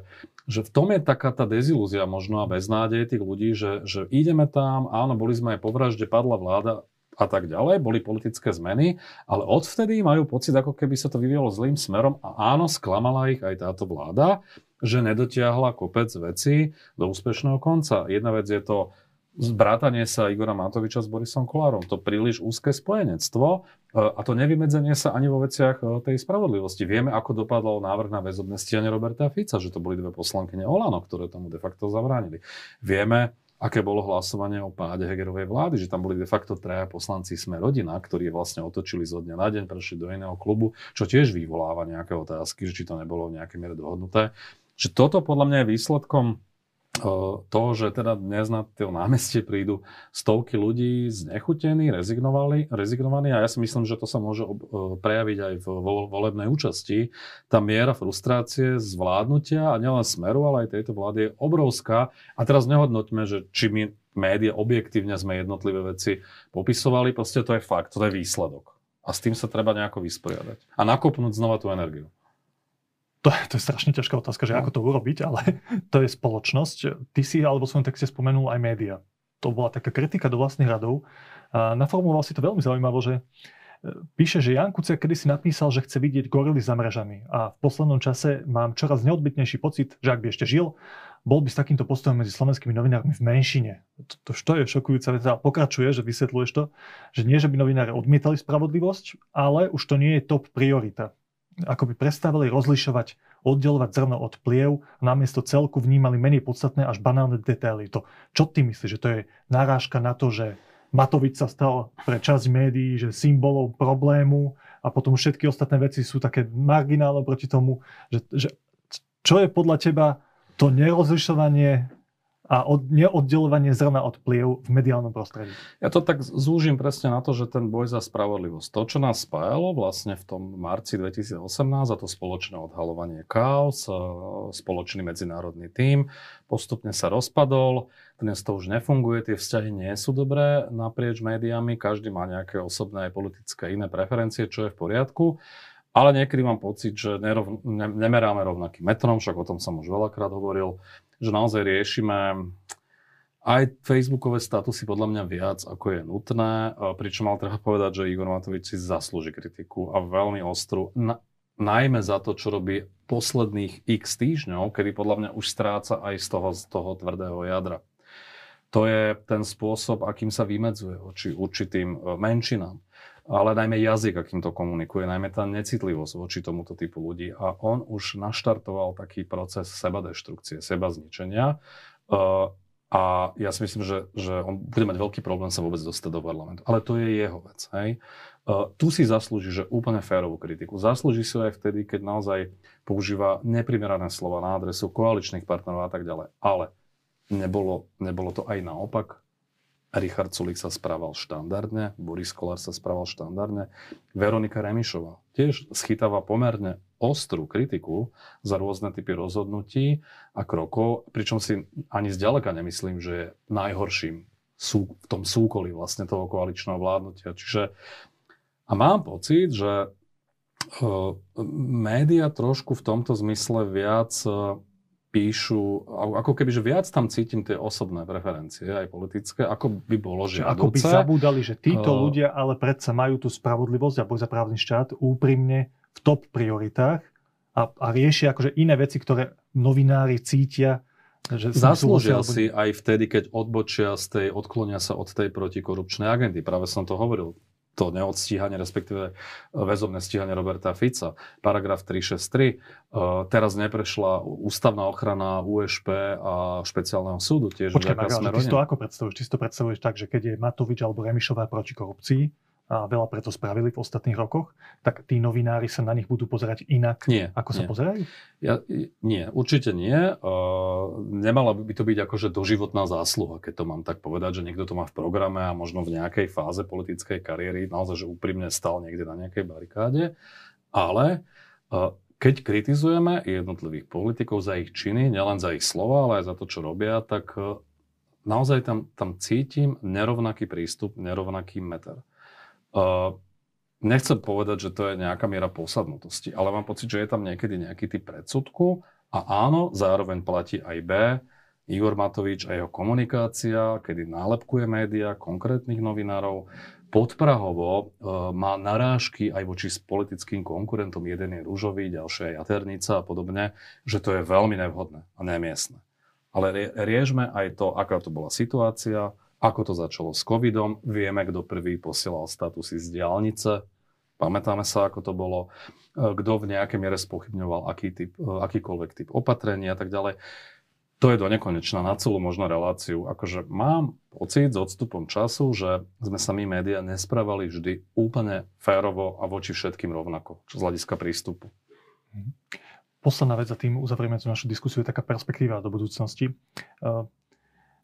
že 0.46 0.62
v 0.62 0.70
tom 0.70 0.94
je 0.94 1.02
taká 1.02 1.34
tá 1.34 1.50
dezilúzia 1.50 2.06
možno 2.06 2.46
a 2.46 2.50
beznádej 2.50 3.10
tých 3.10 3.24
ľudí, 3.26 3.58
že, 3.58 3.82
že 3.90 4.06
ideme 4.14 4.46
tam, 4.46 4.86
áno, 4.94 5.18
boli 5.18 5.34
sme 5.34 5.58
aj 5.58 5.60
po 5.66 5.74
vražde, 5.74 6.06
padla 6.06 6.38
vláda, 6.38 6.86
a 7.16 7.26
tak 7.26 7.48
ďalej, 7.48 7.80
boli 7.80 8.04
politické 8.04 8.52
zmeny, 8.52 9.00
ale 9.26 9.44
odvtedy 9.48 10.04
majú 10.04 10.28
pocit, 10.28 10.56
ako 10.56 10.76
keby 10.76 10.96
sa 11.00 11.08
to 11.08 11.18
vyvíjalo 11.18 11.50
zlým 11.52 11.80
smerom 11.80 12.20
a 12.20 12.56
áno, 12.56 12.68
sklamala 12.68 13.32
ich 13.32 13.42
aj 13.42 13.64
táto 13.64 13.88
vláda, 13.88 14.44
že 14.84 15.00
nedotiahla 15.00 15.72
kopec 15.74 16.12
veci 16.20 16.76
do 17.00 17.08
úspešného 17.10 17.58
konca. 17.64 18.06
Jedna 18.12 18.36
vec 18.36 18.46
je 18.52 18.60
to 18.60 18.92
zbrátanie 19.36 20.08
sa 20.08 20.32
Igora 20.32 20.56
Matoviča 20.56 21.04
s 21.04 21.12
Borisom 21.12 21.44
Kolárom. 21.44 21.84
To 21.92 22.00
príliš 22.00 22.40
úzke 22.40 22.72
spojenectvo 22.72 23.48
e, 23.52 24.00
a 24.00 24.20
to 24.24 24.32
nevymedzenie 24.32 24.96
sa 24.96 25.12
ani 25.12 25.28
vo 25.28 25.44
veciach 25.44 25.84
e, 25.84 25.86
tej 26.08 26.16
spravodlivosti. 26.24 26.88
Vieme, 26.88 27.12
ako 27.12 27.44
dopadlo 27.44 27.84
návrh 27.84 28.10
na 28.12 28.24
väzobné 28.24 28.56
stíhanie 28.56 28.88
Roberta 28.88 29.28
Fica, 29.28 29.60
že 29.60 29.72
to 29.72 29.84
boli 29.84 30.00
dve 30.00 30.16
poslankyne 30.16 30.64
Olano, 30.64 31.04
ktoré 31.04 31.28
tomu 31.28 31.52
de 31.52 31.60
facto 31.60 31.92
zabránili. 31.92 32.40
Vieme, 32.80 33.36
aké 33.56 33.80
bolo 33.80 34.04
hlasovanie 34.04 34.60
o 34.60 34.72
páde 34.72 35.08
Hegerovej 35.08 35.48
vlády, 35.48 35.76
že 35.80 35.88
tam 35.88 36.04
boli 36.04 36.20
de 36.20 36.28
facto 36.28 36.60
traja 36.60 36.86
poslanci 36.92 37.40
Sme 37.40 37.58
rodina, 37.58 37.96
ktorí 37.96 38.28
vlastne 38.28 38.62
otočili 38.62 39.08
zo 39.08 39.24
dňa 39.24 39.36
na 39.36 39.48
deň, 39.48 39.64
prešli 39.66 39.96
do 39.96 40.12
iného 40.12 40.36
klubu, 40.36 40.76
čo 40.92 41.08
tiež 41.08 41.32
vyvoláva 41.32 41.88
nejaké 41.88 42.12
otázky, 42.12 42.68
že 42.68 42.76
či 42.76 42.84
to 42.84 43.00
nebolo 43.00 43.32
v 43.32 43.40
nejakej 43.40 43.58
miere 43.60 43.76
dohodnuté. 43.80 44.36
Že 44.76 44.88
toto 44.92 45.18
podľa 45.24 45.46
mňa 45.48 45.58
je 45.64 45.72
výsledkom 45.72 46.26
to, 47.52 47.62
že 47.76 47.92
teda 47.92 48.16
dnes 48.16 48.48
na 48.48 48.64
to 48.64 48.90
námestie 48.90 49.44
prídu 49.44 49.84
stovky 50.16 50.56
ľudí 50.56 51.12
znechutení, 51.12 51.92
rezignovali, 51.92 52.72
rezignovaní 52.72 53.36
a 53.36 53.44
ja 53.44 53.50
si 53.52 53.60
myslím, 53.60 53.84
že 53.84 54.00
to 54.00 54.08
sa 54.08 54.18
môže 54.18 54.48
prejaviť 55.04 55.38
aj 55.40 55.54
v 55.62 55.68
volebnej 56.10 56.48
účasti. 56.48 57.12
Tá 57.52 57.60
miera 57.60 57.92
frustrácie, 57.92 58.80
zvládnutia 58.80 59.76
a 59.76 59.80
nielen 59.82 60.08
smeru, 60.08 60.48
ale 60.48 60.66
aj 60.66 60.80
tejto 60.80 60.96
vlády 60.96 61.20
je 61.20 61.34
obrovská. 61.38 62.16
A 62.40 62.42
teraz 62.48 62.66
nehodnoťme, 62.66 63.28
že 63.28 63.46
či 63.52 63.68
my 63.68 63.84
média 64.16 64.56
objektívne 64.56 65.20
sme 65.20 65.44
jednotlivé 65.44 65.92
veci 65.92 66.24
popisovali, 66.56 67.12
proste 67.12 67.44
to 67.44 67.60
je 67.60 67.62
fakt, 67.62 67.94
to 67.94 68.08
je 68.08 68.16
výsledok. 68.16 68.72
A 69.06 69.14
s 69.14 69.22
tým 69.22 69.38
sa 69.38 69.52
treba 69.52 69.76
nejako 69.76 70.02
vysporiadať. 70.02 70.66
A 70.74 70.82
nakopnúť 70.88 71.36
znova 71.36 71.60
tú 71.60 71.70
energiu 71.70 72.10
to, 73.26 73.34
to 73.34 73.54
je 73.58 73.66
strašne 73.66 73.90
ťažká 73.90 74.22
otázka, 74.22 74.46
že 74.46 74.54
no. 74.54 74.62
ako 74.62 74.70
to 74.70 74.80
urobiť, 74.86 75.18
ale 75.26 75.42
to 75.94 76.06
je 76.06 76.10
spoločnosť. 76.14 76.78
Ty 77.10 77.22
si 77.26 77.42
alebo 77.42 77.66
svojom 77.66 77.90
texte 77.90 78.06
spomenul 78.06 78.54
aj 78.54 78.60
média. 78.62 78.96
To 79.42 79.50
bola 79.50 79.74
taká 79.74 79.90
kritika 79.90 80.30
do 80.30 80.38
vlastných 80.38 80.70
radov. 80.70 81.10
A 81.50 81.74
naformuloval 81.74 82.22
si 82.22 82.38
to 82.38 82.46
veľmi 82.46 82.62
zaujímavo, 82.62 83.02
že 83.02 83.14
e, 83.18 83.22
píše, 84.14 84.46
že 84.46 84.54
Jan 84.54 84.70
Kuciak 84.70 85.02
kedy 85.02 85.16
si 85.18 85.26
napísal, 85.26 85.74
že 85.74 85.82
chce 85.82 85.98
vidieť 85.98 86.30
gorily 86.30 86.62
za 86.62 86.78
mrežami 86.78 87.26
a 87.32 87.54
v 87.54 87.58
poslednom 87.66 87.98
čase 87.98 88.46
mám 88.46 88.78
čoraz 88.78 89.02
neodbytnejší 89.02 89.58
pocit, 89.58 89.98
že 90.06 90.14
ak 90.14 90.22
by 90.22 90.28
ešte 90.30 90.46
žil, 90.46 90.78
bol 91.26 91.42
by 91.42 91.50
s 91.50 91.58
takýmto 91.58 91.90
postojom 91.90 92.22
medzi 92.22 92.30
slovenskými 92.30 92.76
novinármi 92.78 93.10
v 93.10 93.22
menšine. 93.26 93.74
To, 93.98 94.30
to, 94.30 94.32
to 94.38 94.52
je 94.62 94.70
šokujúca 94.70 95.18
vec. 95.18 95.24
A 95.26 95.42
pokračuje, 95.42 95.90
že 95.90 96.06
vysvetľuješ 96.06 96.52
to, 96.54 96.64
že 97.18 97.26
nie, 97.26 97.42
že 97.42 97.50
by 97.50 97.58
novinári 97.58 97.90
odmietali 97.90 98.38
spravodlivosť, 98.38 99.34
ale 99.34 99.74
už 99.74 99.82
to 99.90 99.96
nie 99.98 100.22
je 100.22 100.28
top 100.30 100.54
priorita. 100.54 101.18
Ako 101.64 101.88
by 101.88 101.96
prestávali 101.96 102.52
rozlišovať, 102.52 103.16
oddelovať 103.48 103.90
zrno 103.96 104.20
od 104.20 104.36
pliev 104.44 104.84
a 105.00 105.02
namiesto 105.08 105.40
celku 105.40 105.80
vnímali 105.80 106.20
menej 106.20 106.44
podstatné 106.44 106.84
až 106.84 107.00
banálne 107.00 107.40
detaily. 107.40 107.88
To, 107.96 108.04
čo 108.36 108.44
ty 108.52 108.60
myslíš, 108.68 108.92
že 108.92 109.02
to 109.02 109.08
je 109.08 109.20
narážka 109.48 110.04
na 110.04 110.12
to, 110.12 110.28
že 110.36 110.60
Matovič 110.92 111.40
sa 111.40 111.48
stal 111.48 111.96
pre 112.04 112.20
časť 112.20 112.52
médií, 112.52 113.00
že 113.00 113.16
symbolom 113.16 113.72
problému 113.72 114.56
a 114.84 114.92
potom 114.92 115.16
všetky 115.16 115.48
ostatné 115.48 115.80
veci 115.80 116.04
sú 116.04 116.20
také 116.20 116.44
marginálne 116.48 117.24
proti 117.24 117.48
tomu, 117.48 117.84
že, 118.12 118.20
že 118.32 118.50
čo 119.24 119.40
je 119.40 119.48
podľa 119.48 119.78
teba 119.80 120.08
to 120.56 120.72
nerozlišovanie 120.72 121.95
a 122.46 122.62
od, 122.62 122.86
neoddelovanie 122.94 123.74
zrna 123.74 124.06
od 124.06 124.22
pliev 124.22 124.62
v 124.66 124.70
mediálnom 124.70 125.10
prostredí. 125.10 125.50
Ja 125.82 125.90
to 125.90 126.02
tak 126.06 126.22
zúžim 126.22 126.78
presne 126.78 127.10
na 127.10 127.20
to, 127.26 127.34
že 127.34 127.50
ten 127.50 127.74
boj 127.74 127.90
za 127.90 128.02
spravodlivosť, 128.02 128.70
to, 128.70 128.82
čo 128.86 128.98
nás 129.02 129.26
spájalo 129.26 129.74
vlastne 129.74 130.14
v 130.14 130.24
tom 130.24 130.42
marci 130.56 131.02
2018 131.02 131.42
a 131.90 131.96
to 131.98 132.06
spoločné 132.06 132.58
odhalovanie 132.62 133.26
chaos, 133.26 133.90
e, 133.90 133.94
spoločný 134.54 135.02
medzinárodný 135.02 135.74
tím, 135.74 136.14
postupne 136.46 136.94
sa 136.94 137.10
rozpadol, 137.10 137.90
dnes 138.16 138.40
to 138.46 138.56
už 138.56 138.72
nefunguje, 138.72 139.34
tie 139.34 139.36
vzťahy 139.36 139.70
nie 139.76 139.94
sú 140.00 140.16
dobré 140.16 140.70
naprieč 140.72 141.20
médiami, 141.20 141.76
každý 141.76 142.14
má 142.14 142.30
nejaké 142.30 142.62
osobné 142.62 143.10
aj 143.10 143.12
politické 143.12 143.76
iné 143.76 143.92
preferencie, 143.92 144.48
čo 144.48 144.70
je 144.70 144.72
v 144.72 144.80
poriadku. 144.80 145.26
Ale 145.96 146.12
niekedy 146.12 146.44
mám 146.44 146.60
pocit, 146.60 146.92
že 146.92 147.16
nerov, 147.16 147.64
ne, 147.64 147.88
nemeráme 147.88 148.44
rovnakým 148.44 148.84
metrom, 148.84 149.24
však 149.24 149.36
o 149.40 149.48
tom 149.48 149.64
som 149.64 149.80
už 149.80 149.88
veľakrát 149.88 150.28
hovoril, 150.28 150.76
že 151.24 151.32
naozaj 151.32 151.64
riešime 151.64 152.52
aj 153.46 153.80
Facebookové 153.86 154.44
statusy 154.44 154.84
podľa 154.84 155.08
mňa 155.08 155.24
viac, 155.30 155.60
ako 155.64 155.86
je 155.96 156.02
nutné, 156.04 156.76
pričom 157.00 157.32
ale 157.32 157.40
treba 157.40 157.58
povedať, 157.62 158.04
že 158.04 158.12
Igor 158.12 158.28
Matovič 158.28 158.74
si 158.74 158.78
zaslúži 158.82 159.32
kritiku 159.32 159.96
a 159.96 160.04
veľmi 160.04 160.44
ostrú, 160.44 160.92
na, 160.98 161.24
najmä 161.56 162.04
za 162.04 162.20
to, 162.20 162.36
čo 162.36 162.52
robí 162.52 162.90
posledných 163.08 163.88
x 163.88 164.20
týždňov, 164.20 164.74
kedy 164.76 164.92
podľa 164.92 165.16
mňa 165.16 165.30
už 165.38 165.46
stráca 165.48 166.02
aj 166.02 166.20
z 166.20 166.28
toho, 166.28 166.50
z 166.52 166.64
toho 166.68 166.92
tvrdého 167.00 167.40
jadra. 167.48 167.80
To 168.74 168.84
je 168.90 169.16
ten 169.30 169.46
spôsob, 169.46 170.04
akým 170.04 170.34
sa 170.34 170.44
vymedzuje 170.44 171.00
voči 171.00 171.32
určitým 171.32 171.96
e, 171.96 171.98
menšinám 172.20 172.82
ale 173.26 173.58
najmä 173.58 173.82
jazyk, 173.82 174.22
akým 174.22 174.42
to 174.42 174.54
komunikuje, 174.54 175.10
najmä 175.10 175.34
tá 175.34 175.50
necitlivosť 175.50 176.14
voči 176.14 176.40
tomuto 176.46 176.78
typu 176.78 177.02
ľudí. 177.02 177.34
A 177.34 177.58
on 177.58 177.82
už 177.82 178.22
naštartoval 178.22 178.94
taký 178.94 179.26
proces 179.26 179.66
sebadeštrukcie, 179.66 180.62
seba 180.62 180.94
zničenia. 180.94 181.58
Uh, 182.06 182.54
a 182.94 183.34
ja 183.42 183.50
si 183.50 183.66
myslím, 183.66 183.82
že, 183.82 184.06
že 184.14 184.46
on 184.46 184.62
bude 184.62 184.86
mať 184.86 184.98
veľký 185.02 185.20
problém 185.26 185.50
sa 185.50 185.66
vôbec 185.66 185.82
dostať 185.82 186.10
do 186.14 186.22
parlamentu. 186.22 186.62
Ale 186.70 186.86
to 186.86 187.02
je 187.02 187.18
jeho 187.18 187.42
vec. 187.42 187.60
Hej? 187.74 187.90
Uh, 188.46 188.70
tu 188.78 188.94
si 188.94 189.02
zaslúži, 189.02 189.50
že 189.50 189.64
úplne 189.74 190.06
férovú 190.06 190.38
kritiku. 190.38 190.78
Zaslúži 190.78 191.26
si 191.26 191.34
aj 191.42 191.58
vtedy, 191.58 191.82
keď 191.82 192.06
naozaj 192.06 192.40
používa 192.86 193.42
neprimerané 193.42 194.14
slova 194.14 194.38
na 194.38 194.54
adresu 194.54 194.86
koaličných 194.94 195.50
partnerov 195.50 195.90
a 195.90 195.90
tak 195.90 196.06
ďalej. 196.06 196.30
Ale 196.46 196.70
nebolo, 197.34 197.90
nebolo 197.98 198.30
to 198.30 198.46
aj 198.46 198.62
naopak. 198.62 199.25
Richard 199.98 200.36
Sulik 200.36 200.60
sa 200.60 200.72
správal 200.72 201.16
štandardne, 201.16 201.96
Boris 201.96 202.36
Kolár 202.36 202.60
sa 202.60 202.76
správal 202.76 203.08
štandardne, 203.08 203.72
Veronika 204.12 204.60
Remišová 204.60 205.20
tiež 205.36 205.68
schytáva 205.76 206.24
pomerne 206.24 206.80
ostrú 206.98 207.44
kritiku 207.46 208.16
za 208.42 208.56
rôzne 208.56 208.96
typy 208.96 209.12
rozhodnutí 209.14 210.00
a 210.32 210.48
krokov, 210.48 211.12
pričom 211.12 211.44
si 211.44 211.68
ani 211.92 212.10
zďaleka 212.10 212.56
nemyslím, 212.56 213.04
že 213.04 213.14
je 213.14 213.28
najhorším 213.52 214.24
sú, 214.56 214.96
v 215.04 215.08
tom 215.12 215.28
súkolí 215.28 215.76
vlastne 215.76 216.08
toho 216.08 216.32
koaličného 216.32 216.80
vládnutia. 216.80 217.36
Čiže 217.36 217.76
a 218.66 218.74
mám 218.74 219.04
pocit, 219.04 219.52
že 219.52 219.92
uh, 219.92 221.12
média 221.68 222.32
trošku 222.32 222.74
v 222.74 222.86
tomto 222.88 223.14
zmysle 223.14 223.68
viac 223.68 224.16
uh, 224.26 224.58
píšu, 225.16 225.88
ako 226.20 226.36
keby, 226.36 226.52
že 226.52 226.60
viac 226.60 226.86
tam 226.92 227.08
cítim 227.08 227.48
tie 227.48 227.56
osobné 227.56 228.04
preferencie, 228.04 228.68
aj 228.68 228.92
politické, 228.92 229.48
ako 229.48 229.80
by 229.88 229.96
bolo 229.96 230.28
žiaduce. 230.28 230.60
Ako 230.60 230.68
by 230.76 230.80
zabúdali, 230.84 231.40
že 231.40 231.56
títo 231.56 231.96
uh, 231.96 232.00
ľudia 232.04 232.36
ale 232.36 232.60
predsa 232.60 232.92
majú 232.92 233.16
tú 233.16 233.32
spravodlivosť 233.32 234.04
a 234.04 234.08
boj 234.08 234.20
za 234.20 234.28
právny 234.28 234.60
štát 234.60 235.00
úprimne 235.00 235.72
v 235.96 236.00
top 236.04 236.28
prioritách 236.36 237.08
a, 237.56 237.62
a 237.72 237.88
riešia 237.96 238.36
akože 238.36 238.60
iné 238.60 238.76
veci, 238.76 239.00
ktoré 239.00 239.40
novinári 239.56 240.20
cítia, 240.20 240.84
že 241.26 241.50
Zaslúžia 241.58 242.22
si 242.22 242.54
aj 242.54 242.86
vtedy, 242.86 243.10
keď 243.10 243.24
odbočia 243.34 243.98
z 243.98 244.06
tej, 244.14 244.28
odklonia 244.30 244.78
sa 244.78 244.94
od 244.94 245.10
tej 245.10 245.34
protikorupčnej 245.34 246.06
agendy. 246.06 246.46
Práve 246.46 246.70
som 246.70 246.86
to 246.86 246.94
hovoril 246.94 247.34
to 247.76 247.92
neodstíhanie, 247.92 248.56
respektíve 248.56 249.12
e, 249.12 249.14
väzobné 249.54 250.00
stíhanie 250.00 250.32
Roberta 250.32 250.72
Fica. 250.72 251.14
Paragraf 251.44 251.84
363. 251.84 252.24
E, 252.48 253.04
teraz 253.28 253.60
neprešla 253.60 254.24
ústavná 254.24 254.88
ochrana 254.88 255.44
USP 255.44 255.92
a 256.16 256.64
špeciálneho 256.64 257.20
súdu 257.20 257.52
tiež. 257.52 257.76
Počkaj, 257.76 258.00
Magal, 258.00 258.32
ty 258.32 258.42
si 258.42 258.50
to 258.50 258.58
ako 258.64 258.76
predstavuješ? 258.80 259.14
Ty 259.20 259.24
si 259.28 259.32
to 259.32 259.40
predstavuješ 259.40 259.80
tak, 259.84 259.96
že 260.00 260.08
keď 260.08 260.22
je 260.24 260.34
Matovič 260.40 260.80
alebo 260.82 261.04
Remišová 261.04 261.52
proti 261.52 261.76
korupcii, 261.76 262.24
a 262.66 262.90
veľa 262.90 263.06
preto 263.06 263.30
spravili 263.30 263.70
v 263.70 263.78
ostatných 263.78 264.18
rokoch, 264.18 264.58
tak 264.82 265.06
tí 265.06 265.22
novinári 265.22 265.70
sa 265.70 265.86
na 265.86 265.94
nich 265.94 266.10
budú 266.10 266.26
pozerať 266.26 266.66
inak, 266.66 267.06
nie, 267.06 267.30
ako 267.38 267.52
nie. 267.54 267.58
sa 267.58 267.62
pozerajú? 267.70 268.02
Ja, 268.42 268.54
nie, 269.06 269.30
určite 269.30 269.70
nie. 269.70 269.94
Uh, 270.18 270.98
nemala 271.06 271.54
by 271.54 271.74
to 271.78 271.86
byť 271.86 271.98
akože 272.10 272.34
doživotná 272.34 272.90
zásluha, 272.90 273.38
keď 273.38 273.54
to 273.62 273.64
mám 273.70 273.82
tak 273.86 274.02
povedať, 274.02 274.42
že 274.42 274.46
niekto 274.50 274.66
to 274.66 274.74
má 274.74 274.90
v 274.90 274.98
programe 274.98 275.46
a 275.46 275.54
možno 275.54 275.86
v 275.86 276.02
nejakej 276.02 276.26
fáze 276.26 276.66
politickej 276.66 277.22
kariéry 277.22 277.70
naozaj, 277.70 278.02
že 278.02 278.10
úprimne 278.10 278.50
stal 278.50 278.82
niekde 278.82 279.06
na 279.06 279.14
nejakej 279.14 279.46
barikáde. 279.46 280.18
Ale 280.74 281.22
uh, 281.70 281.94
keď 282.18 282.42
kritizujeme 282.42 283.22
jednotlivých 283.30 283.86
politikov 283.86 284.42
za 284.42 284.58
ich 284.58 284.74
činy, 284.74 285.14
nielen 285.14 285.38
za 285.38 285.54
ich 285.54 285.62
slova, 285.62 286.10
ale 286.10 286.14
aj 286.26 286.34
za 286.34 286.34
to, 286.34 286.50
čo 286.50 286.66
robia, 286.66 286.98
tak 287.06 287.30
uh, 287.38 287.62
naozaj 288.26 288.66
tam, 288.66 288.90
tam 288.98 289.22
cítim 289.22 289.78
nerovnaký 289.86 290.50
prístup, 290.50 290.98
nerovnaký 290.98 291.62
meter. 291.62 292.02
Uh, 292.76 293.16
nechcem 293.80 294.20
povedať, 294.20 294.68
že 294.68 294.74
to 294.76 294.92
je 294.92 295.00
nejaká 295.00 295.32
miera 295.32 295.48
posadnutosti, 295.48 296.36
ale 296.36 296.52
mám 296.52 296.68
pocit, 296.68 296.92
že 296.92 297.00
je 297.00 297.08
tam 297.08 297.24
niekedy 297.24 297.64
nejaký 297.64 297.88
typ 297.88 298.04
predsudku 298.04 298.84
a 299.16 299.48
áno, 299.48 299.72
zároveň 299.72 300.20
platí 300.28 300.60
aj 300.60 300.78
B, 300.84 300.92
Igor 301.66 301.98
Matovič 301.98 302.46
a 302.46 302.54
jeho 302.54 302.70
komunikácia, 302.70 303.82
kedy 303.82 304.06
nálepkuje 304.06 304.70
médiá, 304.70 305.18
konkrétnych 305.18 305.82
novinárov, 305.82 306.46
podprahovo 306.94 307.72
e, 307.74 307.84
má 308.38 308.54
narážky 308.56 309.34
aj 309.34 309.44
voči 309.50 309.68
s 309.74 309.82
politickým 309.82 310.46
konkurentom. 310.46 311.02
Jeden 311.10 311.34
je 311.34 311.42
rúžový, 311.42 311.90
ďalšia 311.90 312.32
je 312.32 312.38
jaternica 312.38 313.02
a 313.02 313.04
podobne, 313.04 313.58
že 313.82 313.98
to 313.98 314.14
je 314.14 314.22
veľmi 314.22 314.54
nevhodné 314.62 315.02
a 315.02 315.22
nemiestne. 315.26 315.82
Ale 316.30 316.54
rie, 316.54 316.68
riešme 316.70 317.34
aj 317.34 317.58
to, 317.58 317.74
aká 317.74 317.98
to 317.98 318.14
bola 318.14 318.30
situácia, 318.30 319.12
ako 319.46 319.62
to 319.70 319.74
začalo 319.78 320.10
s 320.12 320.26
covidom, 320.26 320.82
vieme, 320.82 321.22
kto 321.22 321.46
prvý 321.46 321.78
posielal 321.78 322.26
statusy 322.26 322.82
z 322.82 322.90
diálnice, 322.90 323.62
pamätáme 324.18 324.66
sa, 324.66 324.90
ako 324.90 325.00
to 325.06 325.14
bolo, 325.14 325.40
e, 325.94 326.02
kto 326.02 326.32
v 326.42 326.50
nejakej 326.56 326.80
miere 326.82 326.98
spochybňoval 326.98 327.70
aký 327.70 327.94
typ, 327.94 328.18
e, 328.18 328.26
akýkoľvek 328.26 328.92
typ 328.98 329.08
opatrenia 329.14 329.76
a 329.76 329.78
tak 329.78 329.94
ďalej. 329.94 330.18
To 331.04 331.12
je 331.12 331.20
do 331.20 331.28
nekonečna 331.28 331.84
na 331.84 331.94
celú 332.00 332.24
možno 332.24 332.48
reláciu. 332.48 333.06
Akože 333.12 333.44
mám 333.52 334.00
pocit 334.16 334.56
s 334.56 334.58
odstupom 334.58 335.12
času, 335.12 335.52
že 335.52 335.84
sme 336.00 336.16
sa 336.16 336.32
my 336.32 336.48
médiá 336.48 336.80
nesprávali 336.80 337.52
vždy 337.52 337.84
úplne 338.00 338.48
férovo 338.64 339.20
a 339.20 339.28
voči 339.28 339.52
všetkým 339.52 339.92
rovnako, 339.92 340.40
čo 340.48 340.56
z 340.58 340.64
hľadiska 340.64 340.96
prístupu. 340.96 341.52
Mhm. 342.16 342.32
Posledná 343.04 343.38
vec 343.38 343.54
a 343.54 343.60
tým 343.60 343.78
uzavrieme 343.78 344.18
našu 344.18 344.50
diskusiu 344.50 344.82
je 344.82 344.90
taká 344.90 345.06
perspektíva 345.06 345.62
do 345.62 345.70
budúcnosti. 345.70 346.34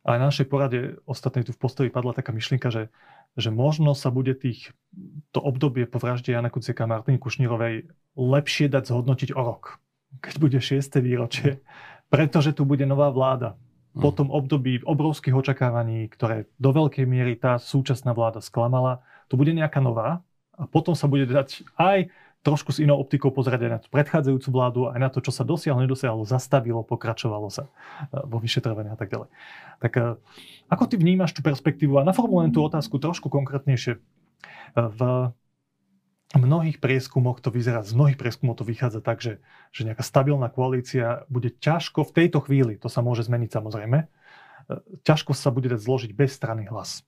Ale 0.01 0.17
na 0.17 0.33
našej 0.33 0.49
porade 0.49 0.97
ostatnej 1.05 1.45
tu 1.45 1.53
v 1.53 1.61
postoji 1.61 1.89
padla 1.93 2.17
taká 2.17 2.33
myšlienka, 2.33 2.73
že, 2.73 2.89
že 3.37 3.53
možno 3.53 3.93
sa 3.93 4.09
bude 4.09 4.33
tých, 4.33 4.73
to 5.29 5.37
obdobie 5.37 5.85
po 5.85 6.01
vražde 6.01 6.33
Jana 6.33 6.49
Kuciaka 6.49 6.89
a 6.89 6.91
Martiny 6.97 7.21
Kušnírovej 7.21 7.85
lepšie 8.17 8.67
dať 8.73 8.89
zhodnotiť 8.89 9.37
o 9.37 9.41
rok, 9.45 9.77
keď 10.25 10.33
bude 10.41 10.57
6. 10.57 10.81
výročie, 11.05 11.61
pretože 12.13 12.57
tu 12.57 12.65
bude 12.65 12.83
nová 12.89 13.13
vláda. 13.13 13.55
Po 13.91 14.09
hm. 14.09 14.15
tom 14.15 14.27
období 14.31 14.81
obrovských 14.87 15.35
očakávaní, 15.35 16.09
ktoré 16.09 16.49
do 16.57 16.71
veľkej 16.73 17.05
miery 17.05 17.37
tá 17.37 17.61
súčasná 17.61 18.15
vláda 18.15 18.41
sklamala, 18.41 19.03
tu 19.29 19.37
bude 19.37 19.53
nejaká 19.53 19.83
nová 19.83 20.25
a 20.57 20.63
potom 20.65 20.97
sa 20.97 21.05
bude 21.05 21.29
dať 21.29 21.63
aj 21.77 22.09
trošku 22.41 22.73
s 22.73 22.81
inou 22.81 22.97
optikou 22.97 23.29
pozrieť 23.29 23.61
aj 23.61 23.71
na 23.71 23.79
tú 23.79 23.89
predchádzajúcu 23.93 24.47
vládu, 24.49 24.79
aj 24.89 24.99
na 24.99 25.09
to, 25.13 25.21
čo 25.21 25.29
sa 25.29 25.45
dosiahlo, 25.45 25.85
nedosiahlo, 25.85 26.25
zastavilo, 26.25 26.81
pokračovalo 26.81 27.53
sa 27.53 27.69
e, 27.69 27.71
vo 28.25 28.41
vyšetrovaní 28.41 28.89
a 28.89 28.97
tak 28.97 29.13
ďalej. 29.13 29.29
Tak 29.77 29.91
e, 29.93 30.01
ako 30.73 30.83
ty 30.89 30.95
vnímaš 30.97 31.37
tú 31.37 31.45
perspektívu 31.45 32.01
a 32.01 32.07
naformulujem 32.07 32.51
tú 32.57 32.65
otázku 32.65 32.97
trošku 32.97 33.29
konkrétnejšie. 33.29 33.97
E, 33.97 33.99
v, 34.73 35.29
mnohých 36.31 36.79
prieskumoch 36.79 37.43
to 37.43 37.51
vyzerá, 37.51 37.83
z 37.83 37.91
mnohých 37.91 38.15
prieskumov 38.15 38.55
to 38.55 38.63
vychádza 38.63 39.03
tak, 39.03 39.19
že, 39.19 39.43
že 39.75 39.83
nejaká 39.83 39.99
stabilná 39.99 40.47
koalícia 40.47 41.27
bude 41.27 41.51
ťažko 41.51 42.07
v 42.07 42.15
tejto 42.23 42.39
chvíli, 42.47 42.79
to 42.79 42.87
sa 42.87 43.03
môže 43.03 43.27
zmeniť 43.27 43.51
samozrejme, 43.51 44.07
ťažko 45.03 45.35
sa 45.35 45.51
bude 45.51 45.67
dať 45.67 45.83
zložiť 45.83 46.11
bez 46.15 46.31
strany 46.31 46.71
hlas. 46.71 47.03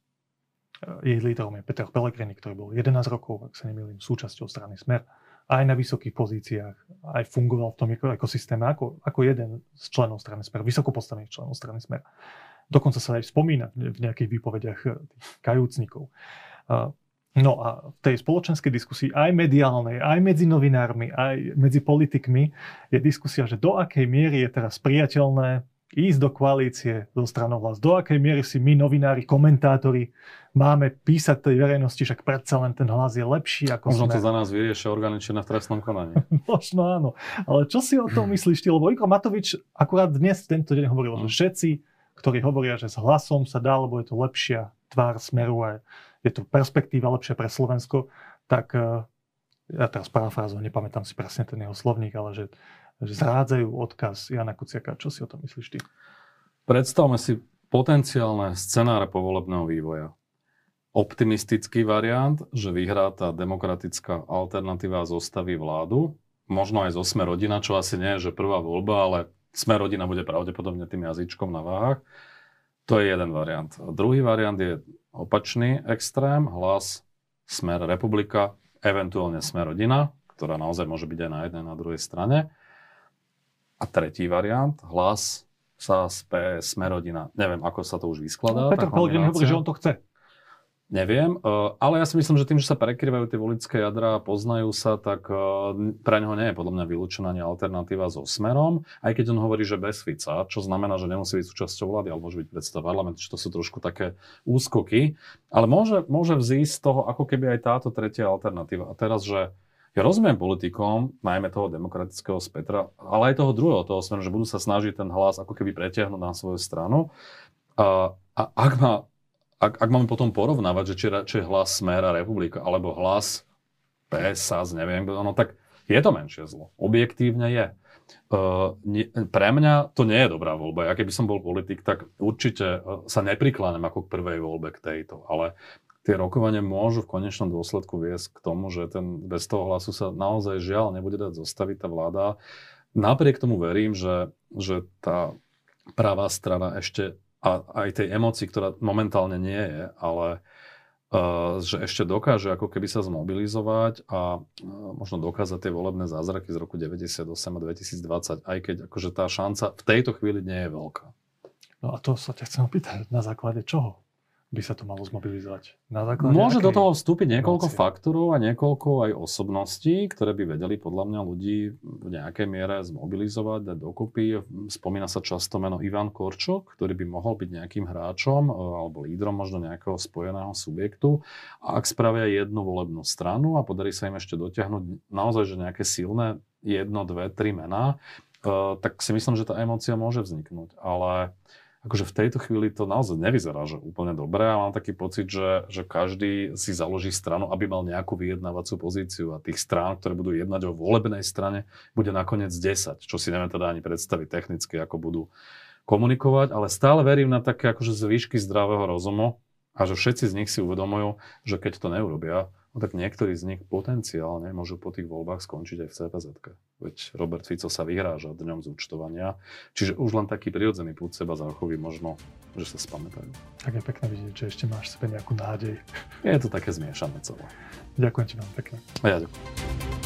Jej 1.03 1.23
lídrom 1.23 1.55
je 1.55 1.63
Peter 1.63 1.87
Pellegrini, 1.87 2.35
ktorý 2.35 2.53
bol 2.55 2.69
11 2.75 3.07
rokov, 3.07 3.47
ak 3.47 3.53
sa 3.55 3.71
nemýlim, 3.71 4.03
súčasťou 4.03 4.51
strany 4.51 4.75
Smer. 4.75 5.07
Aj 5.43 5.63
na 5.67 5.75
vysokých 5.75 6.15
pozíciách, 6.15 6.75
aj 7.13 7.23
fungoval 7.27 7.75
v 7.75 7.79
tom 7.79 7.89
ekosystéme 7.91 8.63
ako, 8.63 9.03
ako 9.03 9.19
jeden 9.27 9.60
z 9.75 9.86
členov 9.91 10.23
strany 10.23 10.41
Smer, 10.41 10.63
vysoko 10.63 10.95
postavených 10.95 11.36
členov 11.36 11.53
strany 11.60 11.84
Smer. 11.84 11.99
Dokonca 12.71 13.03
sa 13.03 13.19
aj 13.19 13.27
spomína 13.27 13.75
v 13.75 13.99
nejakých 13.99 14.29
výpovediach 14.39 14.79
e, 14.88 14.89
tých 15.03 15.27
kajúcnikov. 15.43 16.08
No 17.34 17.51
a 17.65 17.89
v 17.89 17.97
tej 18.06 18.21
spoločenskej 18.21 18.69
diskusii, 18.69 19.10
aj 19.10 19.34
mediálnej, 19.34 19.97
aj 19.97 20.21
medzi 20.21 20.45
novinármi, 20.45 21.10
aj 21.10 21.58
medzi 21.58 21.82
politikmi, 21.82 22.53
je 22.93 22.99
diskusia, 23.01 23.49
že 23.49 23.58
do 23.58 23.82
akej 23.82 24.06
miery 24.06 24.45
je 24.45 24.49
teraz 24.53 24.77
priateľné 24.77 25.65
ísť 25.93 26.19
do 26.19 26.29
koalície 26.34 27.08
zo 27.13 27.25
stranou 27.29 27.62
hlas. 27.62 27.77
Do 27.77 27.93
akej 27.95 28.17
miery 28.17 28.41
si 28.41 28.58
my, 28.58 28.73
novinári, 28.73 29.23
komentátori, 29.23 30.10
máme 30.53 30.93
písať 30.93 31.49
tej 31.49 31.56
verejnosti, 31.62 32.01
však 32.01 32.25
predsa 32.25 32.62
len 32.62 32.73
ten 32.73 32.89
hlas 32.89 33.17
je 33.17 33.25
lepší 33.25 33.69
ako 33.69 33.93
Možno 33.93 34.06
sme. 34.10 34.13
to 34.17 34.25
za 34.25 34.32
nás 34.34 34.47
vyriešia 34.49 34.89
orgány 34.89 35.17
na 35.34 35.41
v 35.41 35.49
trestnom 35.49 35.79
konaní. 35.82 36.13
Možno 36.51 36.82
áno. 36.89 37.10
Ale 37.45 37.65
čo 37.69 37.82
si 37.82 37.97
o 37.97 38.10
tom 38.10 38.29
myslíš 38.34 38.65
ty? 38.65 38.69
Lebo 38.69 38.89
Igor 38.89 39.10
Matovič 39.10 39.58
akurát 39.73 40.10
dnes 40.10 40.45
tento 40.45 40.73
deň 40.73 40.86
hovoril, 40.89 41.13
že 41.25 41.29
všetci, 41.29 41.69
ktorí 42.17 42.41
hovoria, 42.45 42.77
že 42.77 42.89
s 42.89 42.97
hlasom 42.97 43.45
sa 43.45 43.62
dá, 43.62 43.77
lebo 43.77 43.97
je 44.01 44.10
to 44.10 44.15
lepšia 44.17 44.73
tvár 44.93 45.17
smeru 45.17 45.58
a 45.65 45.69
je 46.21 46.32
to 46.32 46.45
perspektíva 46.45 47.10
lepšia 47.10 47.34
pre 47.34 47.49
Slovensko, 47.49 48.13
tak 48.45 48.77
eh, 48.77 49.03
ja 49.73 49.88
teraz 49.89 50.08
parafrázujem, 50.08 50.62
nepamätám 50.62 51.01
si 51.01 51.17
presne 51.17 51.49
ten 51.49 51.58
jeho 51.58 51.73
slovník, 51.73 52.13
ale 52.13 52.29
že, 52.38 52.43
že 53.03 53.13
zrádzajú 53.19 53.67
odkaz 53.69 54.31
Jana 54.31 54.55
Kuciaka. 54.55 54.99
Čo 54.99 55.11
si 55.11 55.19
o 55.23 55.29
tom 55.29 55.43
myslíš 55.43 55.67
ty? 55.75 55.79
Predstavme 56.63 57.19
si 57.19 57.43
potenciálne 57.67 58.55
scenáre 58.55 59.09
povolebného 59.11 59.65
vývoja. 59.67 60.07
Optimistický 60.93 61.81
variant, 61.81 62.37
že 62.53 62.69
vyhrá 62.69 63.09
tá 63.11 63.33
demokratická 63.33 64.29
alternatíva 64.29 65.01
a 65.01 65.09
zostaví 65.09 65.57
vládu, 65.57 66.13
možno 66.45 66.85
aj 66.85 66.93
zo 66.93 67.03
Sme 67.03 67.25
rodina, 67.25 67.59
čo 67.65 67.75
asi 67.75 67.97
nie 67.97 68.17
je, 68.17 68.29
že 68.29 68.37
prvá 68.37 68.61
voľba, 68.61 68.95
ale 69.09 69.19
Sme 69.51 69.77
rodina 69.81 70.05
bude 70.05 70.21
pravdepodobne 70.21 70.85
tým 70.85 71.09
jazyčkom 71.09 71.49
na 71.49 71.61
váhach. 71.65 71.99
To 72.85 72.99
je 72.99 73.09
jeden 73.09 73.31
variant. 73.33 73.73
A 73.79 73.89
druhý 73.89 74.21
variant 74.21 74.59
je 74.59 74.83
opačný 75.15 75.81
extrém, 75.87 76.45
hlas, 76.45 77.01
smer 77.47 77.81
republika, 77.85 78.53
eventuálne 78.83 79.39
smer 79.39 79.71
rodina, 79.71 80.11
ktorá 80.35 80.59
naozaj 80.59 80.85
môže 80.89 81.07
byť 81.07 81.19
aj 81.25 81.31
na 81.31 81.39
jednej, 81.47 81.63
na 81.63 81.75
druhej 81.79 82.01
strane. 82.01 82.51
A 83.81 83.86
tretí 83.89 84.29
variant, 84.29 84.77
hlas, 84.88 85.47
SAS, 85.79 86.23
PS, 86.27 86.77
smer 86.77 86.95
rodina. 86.95 87.27
Neviem, 87.36 87.59
ako 87.65 87.83
sa 87.83 87.99
to 87.99 88.07
už 88.07 88.23
vyskladá. 88.23 88.71
Petr 88.71 88.88
Pellegrini 88.88 89.27
hovorí, 89.27 89.45
že 89.45 89.57
on 89.57 89.67
to 89.67 89.75
chce. 89.75 89.99
Neviem, 90.93 91.41
eh, 91.41 91.69
ale 91.81 91.97
ja 91.97 92.05
si 92.05 92.13
myslím, 92.21 92.38
že 92.38 92.45
tým, 92.45 92.62
že 92.62 92.69
sa 92.69 92.77
prekrývajú 92.77 93.25
tie 93.25 93.41
voličské 93.41 93.81
jadra 93.81 94.19
a 94.19 94.21
poznajú 94.21 94.69
sa, 94.75 95.01
tak 95.01 95.25
eh, 95.25 95.38
pre 96.05 96.21
neho 96.21 96.38
nie 96.38 96.53
je 96.53 96.57
podľa 96.59 96.73
mňa 96.77 96.86
vylúčená 96.86 97.33
alternatíva 97.33 98.13
so 98.13 98.29
Smerom, 98.29 98.86
aj 99.01 99.17
keď 99.17 99.33
on 99.33 99.41
hovorí, 99.41 99.65
že 99.65 99.81
bez 99.81 100.05
Fica, 100.05 100.45
čo 100.45 100.62
znamená, 100.62 101.01
že 101.01 101.09
nemusí 101.09 101.41
byť 101.41 101.49
súčasťou 101.49 101.88
vlády, 101.89 102.13
ale 102.13 102.21
môže 102.21 102.38
byť 102.45 102.47
predseda 102.51 102.86
parlamentu, 102.86 103.25
čo 103.25 103.33
to 103.33 103.41
sú 103.41 103.49
trošku 103.49 103.81
také 103.81 104.13
úskoky. 104.45 105.17
Ale 105.49 105.65
môže, 105.65 106.05
môže 106.05 106.38
vzísť 106.38 106.73
z 106.77 106.83
toho 106.86 107.09
ako 107.09 107.25
keby 107.25 107.57
aj 107.57 107.59
táto 107.65 107.89
tretia 107.89 108.29
alternatíva. 108.29 108.86
A 108.86 108.93
teraz, 108.93 109.25
že 109.25 109.49
ja 109.93 110.01
rozumiem 110.01 110.38
politikom, 110.38 111.13
najmä 111.21 111.53
toho 111.53 111.69
demokratického 111.69 112.41
spektra, 112.41 112.89
ale 112.97 113.34
aj 113.34 113.41
toho 113.41 113.53
druhého, 113.53 113.86
toho 113.86 114.01
smeru, 114.01 114.25
že 114.25 114.34
budú 114.34 114.45
sa 114.49 114.58
snažiť 114.58 114.97
ten 114.97 115.10
hlas 115.13 115.38
ako 115.38 115.53
keby 115.53 115.73
pretiahnuť 115.73 116.21
na 116.21 116.34
svoju 116.34 116.58
stranu. 116.58 117.13
A, 117.77 118.17
a 118.34 118.41
ak 118.53 118.73
má 118.82 118.93
ak, 119.63 119.79
ak 119.79 119.89
máme 119.89 120.12
potom 120.12 120.36
porovnávať, 120.36 120.93
že 120.93 120.95
či, 120.99 121.08
či 121.23 121.36
je 121.39 121.47
hlas 121.47 121.79
Smera 121.79 122.12
republika 122.12 122.60
alebo 122.60 122.91
hlas 122.99 123.47
PSAS, 124.12 124.75
neviem, 124.75 125.08
no 125.08 125.32
tak 125.32 125.56
je 125.88 125.99
to 126.03 126.12
menšie 126.12 126.43
zlo. 126.51 126.75
Objektívne 126.75 127.47
je. 127.47 127.67
Uh, 128.27 128.75
ne, 128.84 129.08
pre 129.32 129.49
mňa 129.56 129.95
to 129.95 130.03
nie 130.03 130.19
je 130.19 130.34
dobrá 130.36 130.60
voľba. 130.60 130.91
Ja 130.91 130.93
keby 130.93 131.12
som 131.15 131.25
bol 131.25 131.39
politik, 131.39 131.82
tak 131.88 132.03
určite 132.19 132.84
uh, 132.84 133.08
sa 133.08 133.23
neprikláňam 133.23 133.88
ako 133.88 134.06
k 134.06 134.12
prvej 134.12 134.39
voľbe 134.43 134.75
k 134.75 134.84
tejto. 134.84 135.23
Ale 135.32 135.56
tie 136.03 136.19
rokovania 136.19 136.59
môžu 136.59 137.03
v 137.03 137.19
konečnom 137.19 137.47
dôsledku 137.47 137.95
viesť 137.99 138.35
k 138.35 138.39
tomu, 138.43 138.67
že 138.67 138.91
ten, 138.91 139.23
bez 139.23 139.47
toho 139.47 139.71
hlasu 139.71 139.95
sa 139.95 140.11
naozaj 140.11 140.59
žiaľ 140.59 140.91
nebude 140.91 141.15
dať 141.15 141.39
zostaviť 141.39 141.83
tá 141.83 141.87
vláda. 141.87 142.25
Napriek 142.93 143.39
tomu 143.39 143.57
verím, 143.57 143.95
že, 143.95 144.35
že 144.53 144.85
tá 144.99 145.33
pravá 145.95 146.27
strana 146.27 146.77
ešte 146.77 147.17
a 147.43 147.59
aj 147.59 147.99
tej 147.99 148.07
emocii, 148.15 148.47
ktorá 148.47 148.79
momentálne 148.79 149.35
nie 149.35 149.59
je, 149.59 149.83
ale 149.99 150.39
uh, 151.11 151.59
že 151.59 151.83
ešte 151.83 152.07
dokáže 152.07 152.55
ako 152.55 152.71
keby 152.71 152.87
sa 152.87 153.03
zmobilizovať 153.03 154.07
a 154.07 154.39
uh, 154.39 154.91
možno 154.95 155.19
dokázať 155.19 155.67
tie 155.67 155.71
volebné 155.75 156.07
zázraky 156.07 156.55
z 156.55 156.57
roku 156.57 156.79
98 156.79 157.27
a 157.27 157.59
2020, 157.59 158.47
aj 158.47 158.57
keď 158.63 158.75
akože 158.87 159.09
tá 159.11 159.27
šanca 159.27 159.75
v 159.75 159.83
tejto 159.83 160.15
chvíli 160.15 160.39
nie 160.39 160.67
je 160.67 160.69
veľká. 160.71 161.05
No 161.83 161.91
a 161.91 161.99
to 161.99 162.15
sa 162.15 162.31
ťa 162.31 162.47
chcem 162.47 162.61
opýtať, 162.63 163.11
na 163.11 163.19
základe 163.19 163.59
čoho? 163.67 164.02
By 164.53 164.61
sa 164.61 164.77
to 164.77 164.85
malo 164.85 165.01
zmobilizovať? 165.01 165.73
Na 165.89 166.05
Môže 166.05 166.61
do 166.61 166.69
toho 166.69 166.93
vstúpiť 166.93 167.25
niekoľko 167.25 167.73
emócie? 167.73 167.79
faktorov 167.81 168.37
a 168.37 168.37
niekoľko 168.37 169.09
aj 169.09 169.11
osobností, 169.17 170.05
ktoré 170.13 170.37
by 170.37 170.53
vedeli 170.53 170.77
podľa 170.77 171.09
mňa 171.09 171.19
ľudí 171.25 171.57
v 171.81 172.07
nejakej 172.13 172.45
miere 172.45 172.85
zmobilizovať, 172.85 173.73
dať 173.73 173.77
dokopy. 173.81 174.45
Spomína 174.69 175.09
sa 175.09 175.25
často 175.25 175.57
meno 175.57 175.81
Ivan 175.81 176.13
Korčok, 176.13 176.77
ktorý 176.77 176.93
by 176.93 177.05
mohol 177.09 177.33
byť 177.41 177.49
nejakým 177.49 177.89
hráčom 177.89 178.43
e, 178.47 178.53
alebo 178.53 179.09
lídrom 179.09 179.33
možno 179.33 179.57
nejakého 179.57 179.97
spojeného 179.97 180.53
subjektu. 180.53 181.25
A 181.65 181.81
ak 181.81 181.89
spravia 181.89 182.29
jednu 182.29 182.61
volebnú 182.61 183.01
stranu 183.01 183.57
a 183.57 183.65
podarí 183.65 183.89
sa 183.89 184.05
im 184.05 184.21
ešte 184.21 184.37
dotiahnuť 184.37 185.09
naozaj 185.09 185.49
že 185.49 185.55
nejaké 185.57 185.81
silné 185.81 186.37
jedno, 186.61 187.09
dve, 187.09 187.33
tri 187.33 187.57
mená, 187.57 187.97
e, 188.45 188.77
tak 188.77 189.01
si 189.01 189.17
myslím, 189.17 189.33
že 189.33 189.49
tá 189.49 189.57
emócia 189.57 189.97
môže 189.97 190.21
vzniknúť. 190.21 190.77
Ale 190.77 191.33
akože 191.83 192.07
v 192.07 192.15
tejto 192.15 192.39
chvíli 192.39 192.71
to 192.71 192.87
naozaj 192.87 193.19
nevyzerá, 193.19 193.67
že 193.67 193.75
úplne 193.75 194.15
dobré 194.15 194.47
a 194.47 194.55
mám 194.55 194.71
taký 194.71 194.95
pocit, 194.95 195.27
že, 195.27 195.67
že 195.67 195.83
každý 195.83 196.55
si 196.55 196.71
založí 196.71 197.11
stranu, 197.11 197.51
aby 197.51 197.67
mal 197.67 197.83
nejakú 197.83 198.15
vyjednávacú 198.15 198.79
pozíciu 198.79 199.35
a 199.35 199.43
tých 199.43 199.59
strán, 199.59 199.99
ktoré 199.99 200.15
budú 200.15 200.31
jednať 200.31 200.71
o 200.71 200.75
volebnej 200.75 201.21
strane, 201.27 201.67
bude 201.91 202.15
nakoniec 202.15 202.55
10, 202.55 203.03
čo 203.03 203.15
si 203.19 203.27
neviem 203.35 203.51
teda 203.51 203.75
ani 203.75 203.83
predstaviť 203.83 204.27
technicky, 204.31 204.79
ako 204.79 204.95
budú 204.95 205.21
komunikovať, 205.83 206.55
ale 206.55 206.71
stále 206.71 207.03
verím 207.03 207.27
na 207.27 207.43
také 207.43 207.75
akože 207.75 207.91
zvýšky 207.91 208.39
zdravého 208.39 208.87
rozumu 208.87 209.43
a 209.75 209.83
že 209.83 209.99
všetci 209.99 210.31
z 210.31 210.33
nich 210.39 210.49
si 210.49 210.63
uvedomujú, 210.63 211.19
že 211.43 211.59
keď 211.59 211.83
to 211.83 211.87
neurobia, 211.91 212.47
No 212.73 212.81
tak 212.81 212.97
niektorí 212.97 213.38
z 213.38 213.53
nich 213.53 213.62
potenciálne 213.69 214.49
môžu 214.49 214.81
po 214.81 214.89
tých 214.89 215.05
voľbách 215.05 215.45
skončiť 215.45 215.86
aj 215.86 215.89
v 215.89 215.93
cpz 215.93 216.25
Veď 216.81 216.97
Robert 217.13 217.45
Fico 217.45 217.69
sa 217.69 217.86
vyhráža 217.86 218.33
dňom 218.33 218.65
zúčtovania. 218.65 219.38
Čiže 219.77 219.93
už 219.95 220.09
len 220.17 220.25
taký 220.25 220.49
prirodzený 220.49 220.97
púd 220.97 221.13
seba 221.13 221.38
záchovy 221.38 221.77
možno, 221.77 222.17
že 222.57 222.65
sa 222.73 222.77
spamätajú. 222.81 223.29
Tak 223.62 223.77
je 223.77 223.83
pekné 223.86 224.05
vidieť, 224.09 224.33
že 224.33 224.45
ešte 224.49 224.65
máš 224.65 224.97
sebe 224.97 225.05
nejakú 225.05 225.38
nádej. 225.38 225.77
Je 226.25 226.39
to 226.41 226.49
také 226.49 226.73
zmiešané 226.73 227.21
celé. 227.21 227.45
Ďakujem 227.95 228.25
ti 228.25 228.36
vám 228.41 228.51
pekne. 228.57 228.77
A 229.05 229.05
ja 229.05 229.17
ďakujem. 229.21 230.02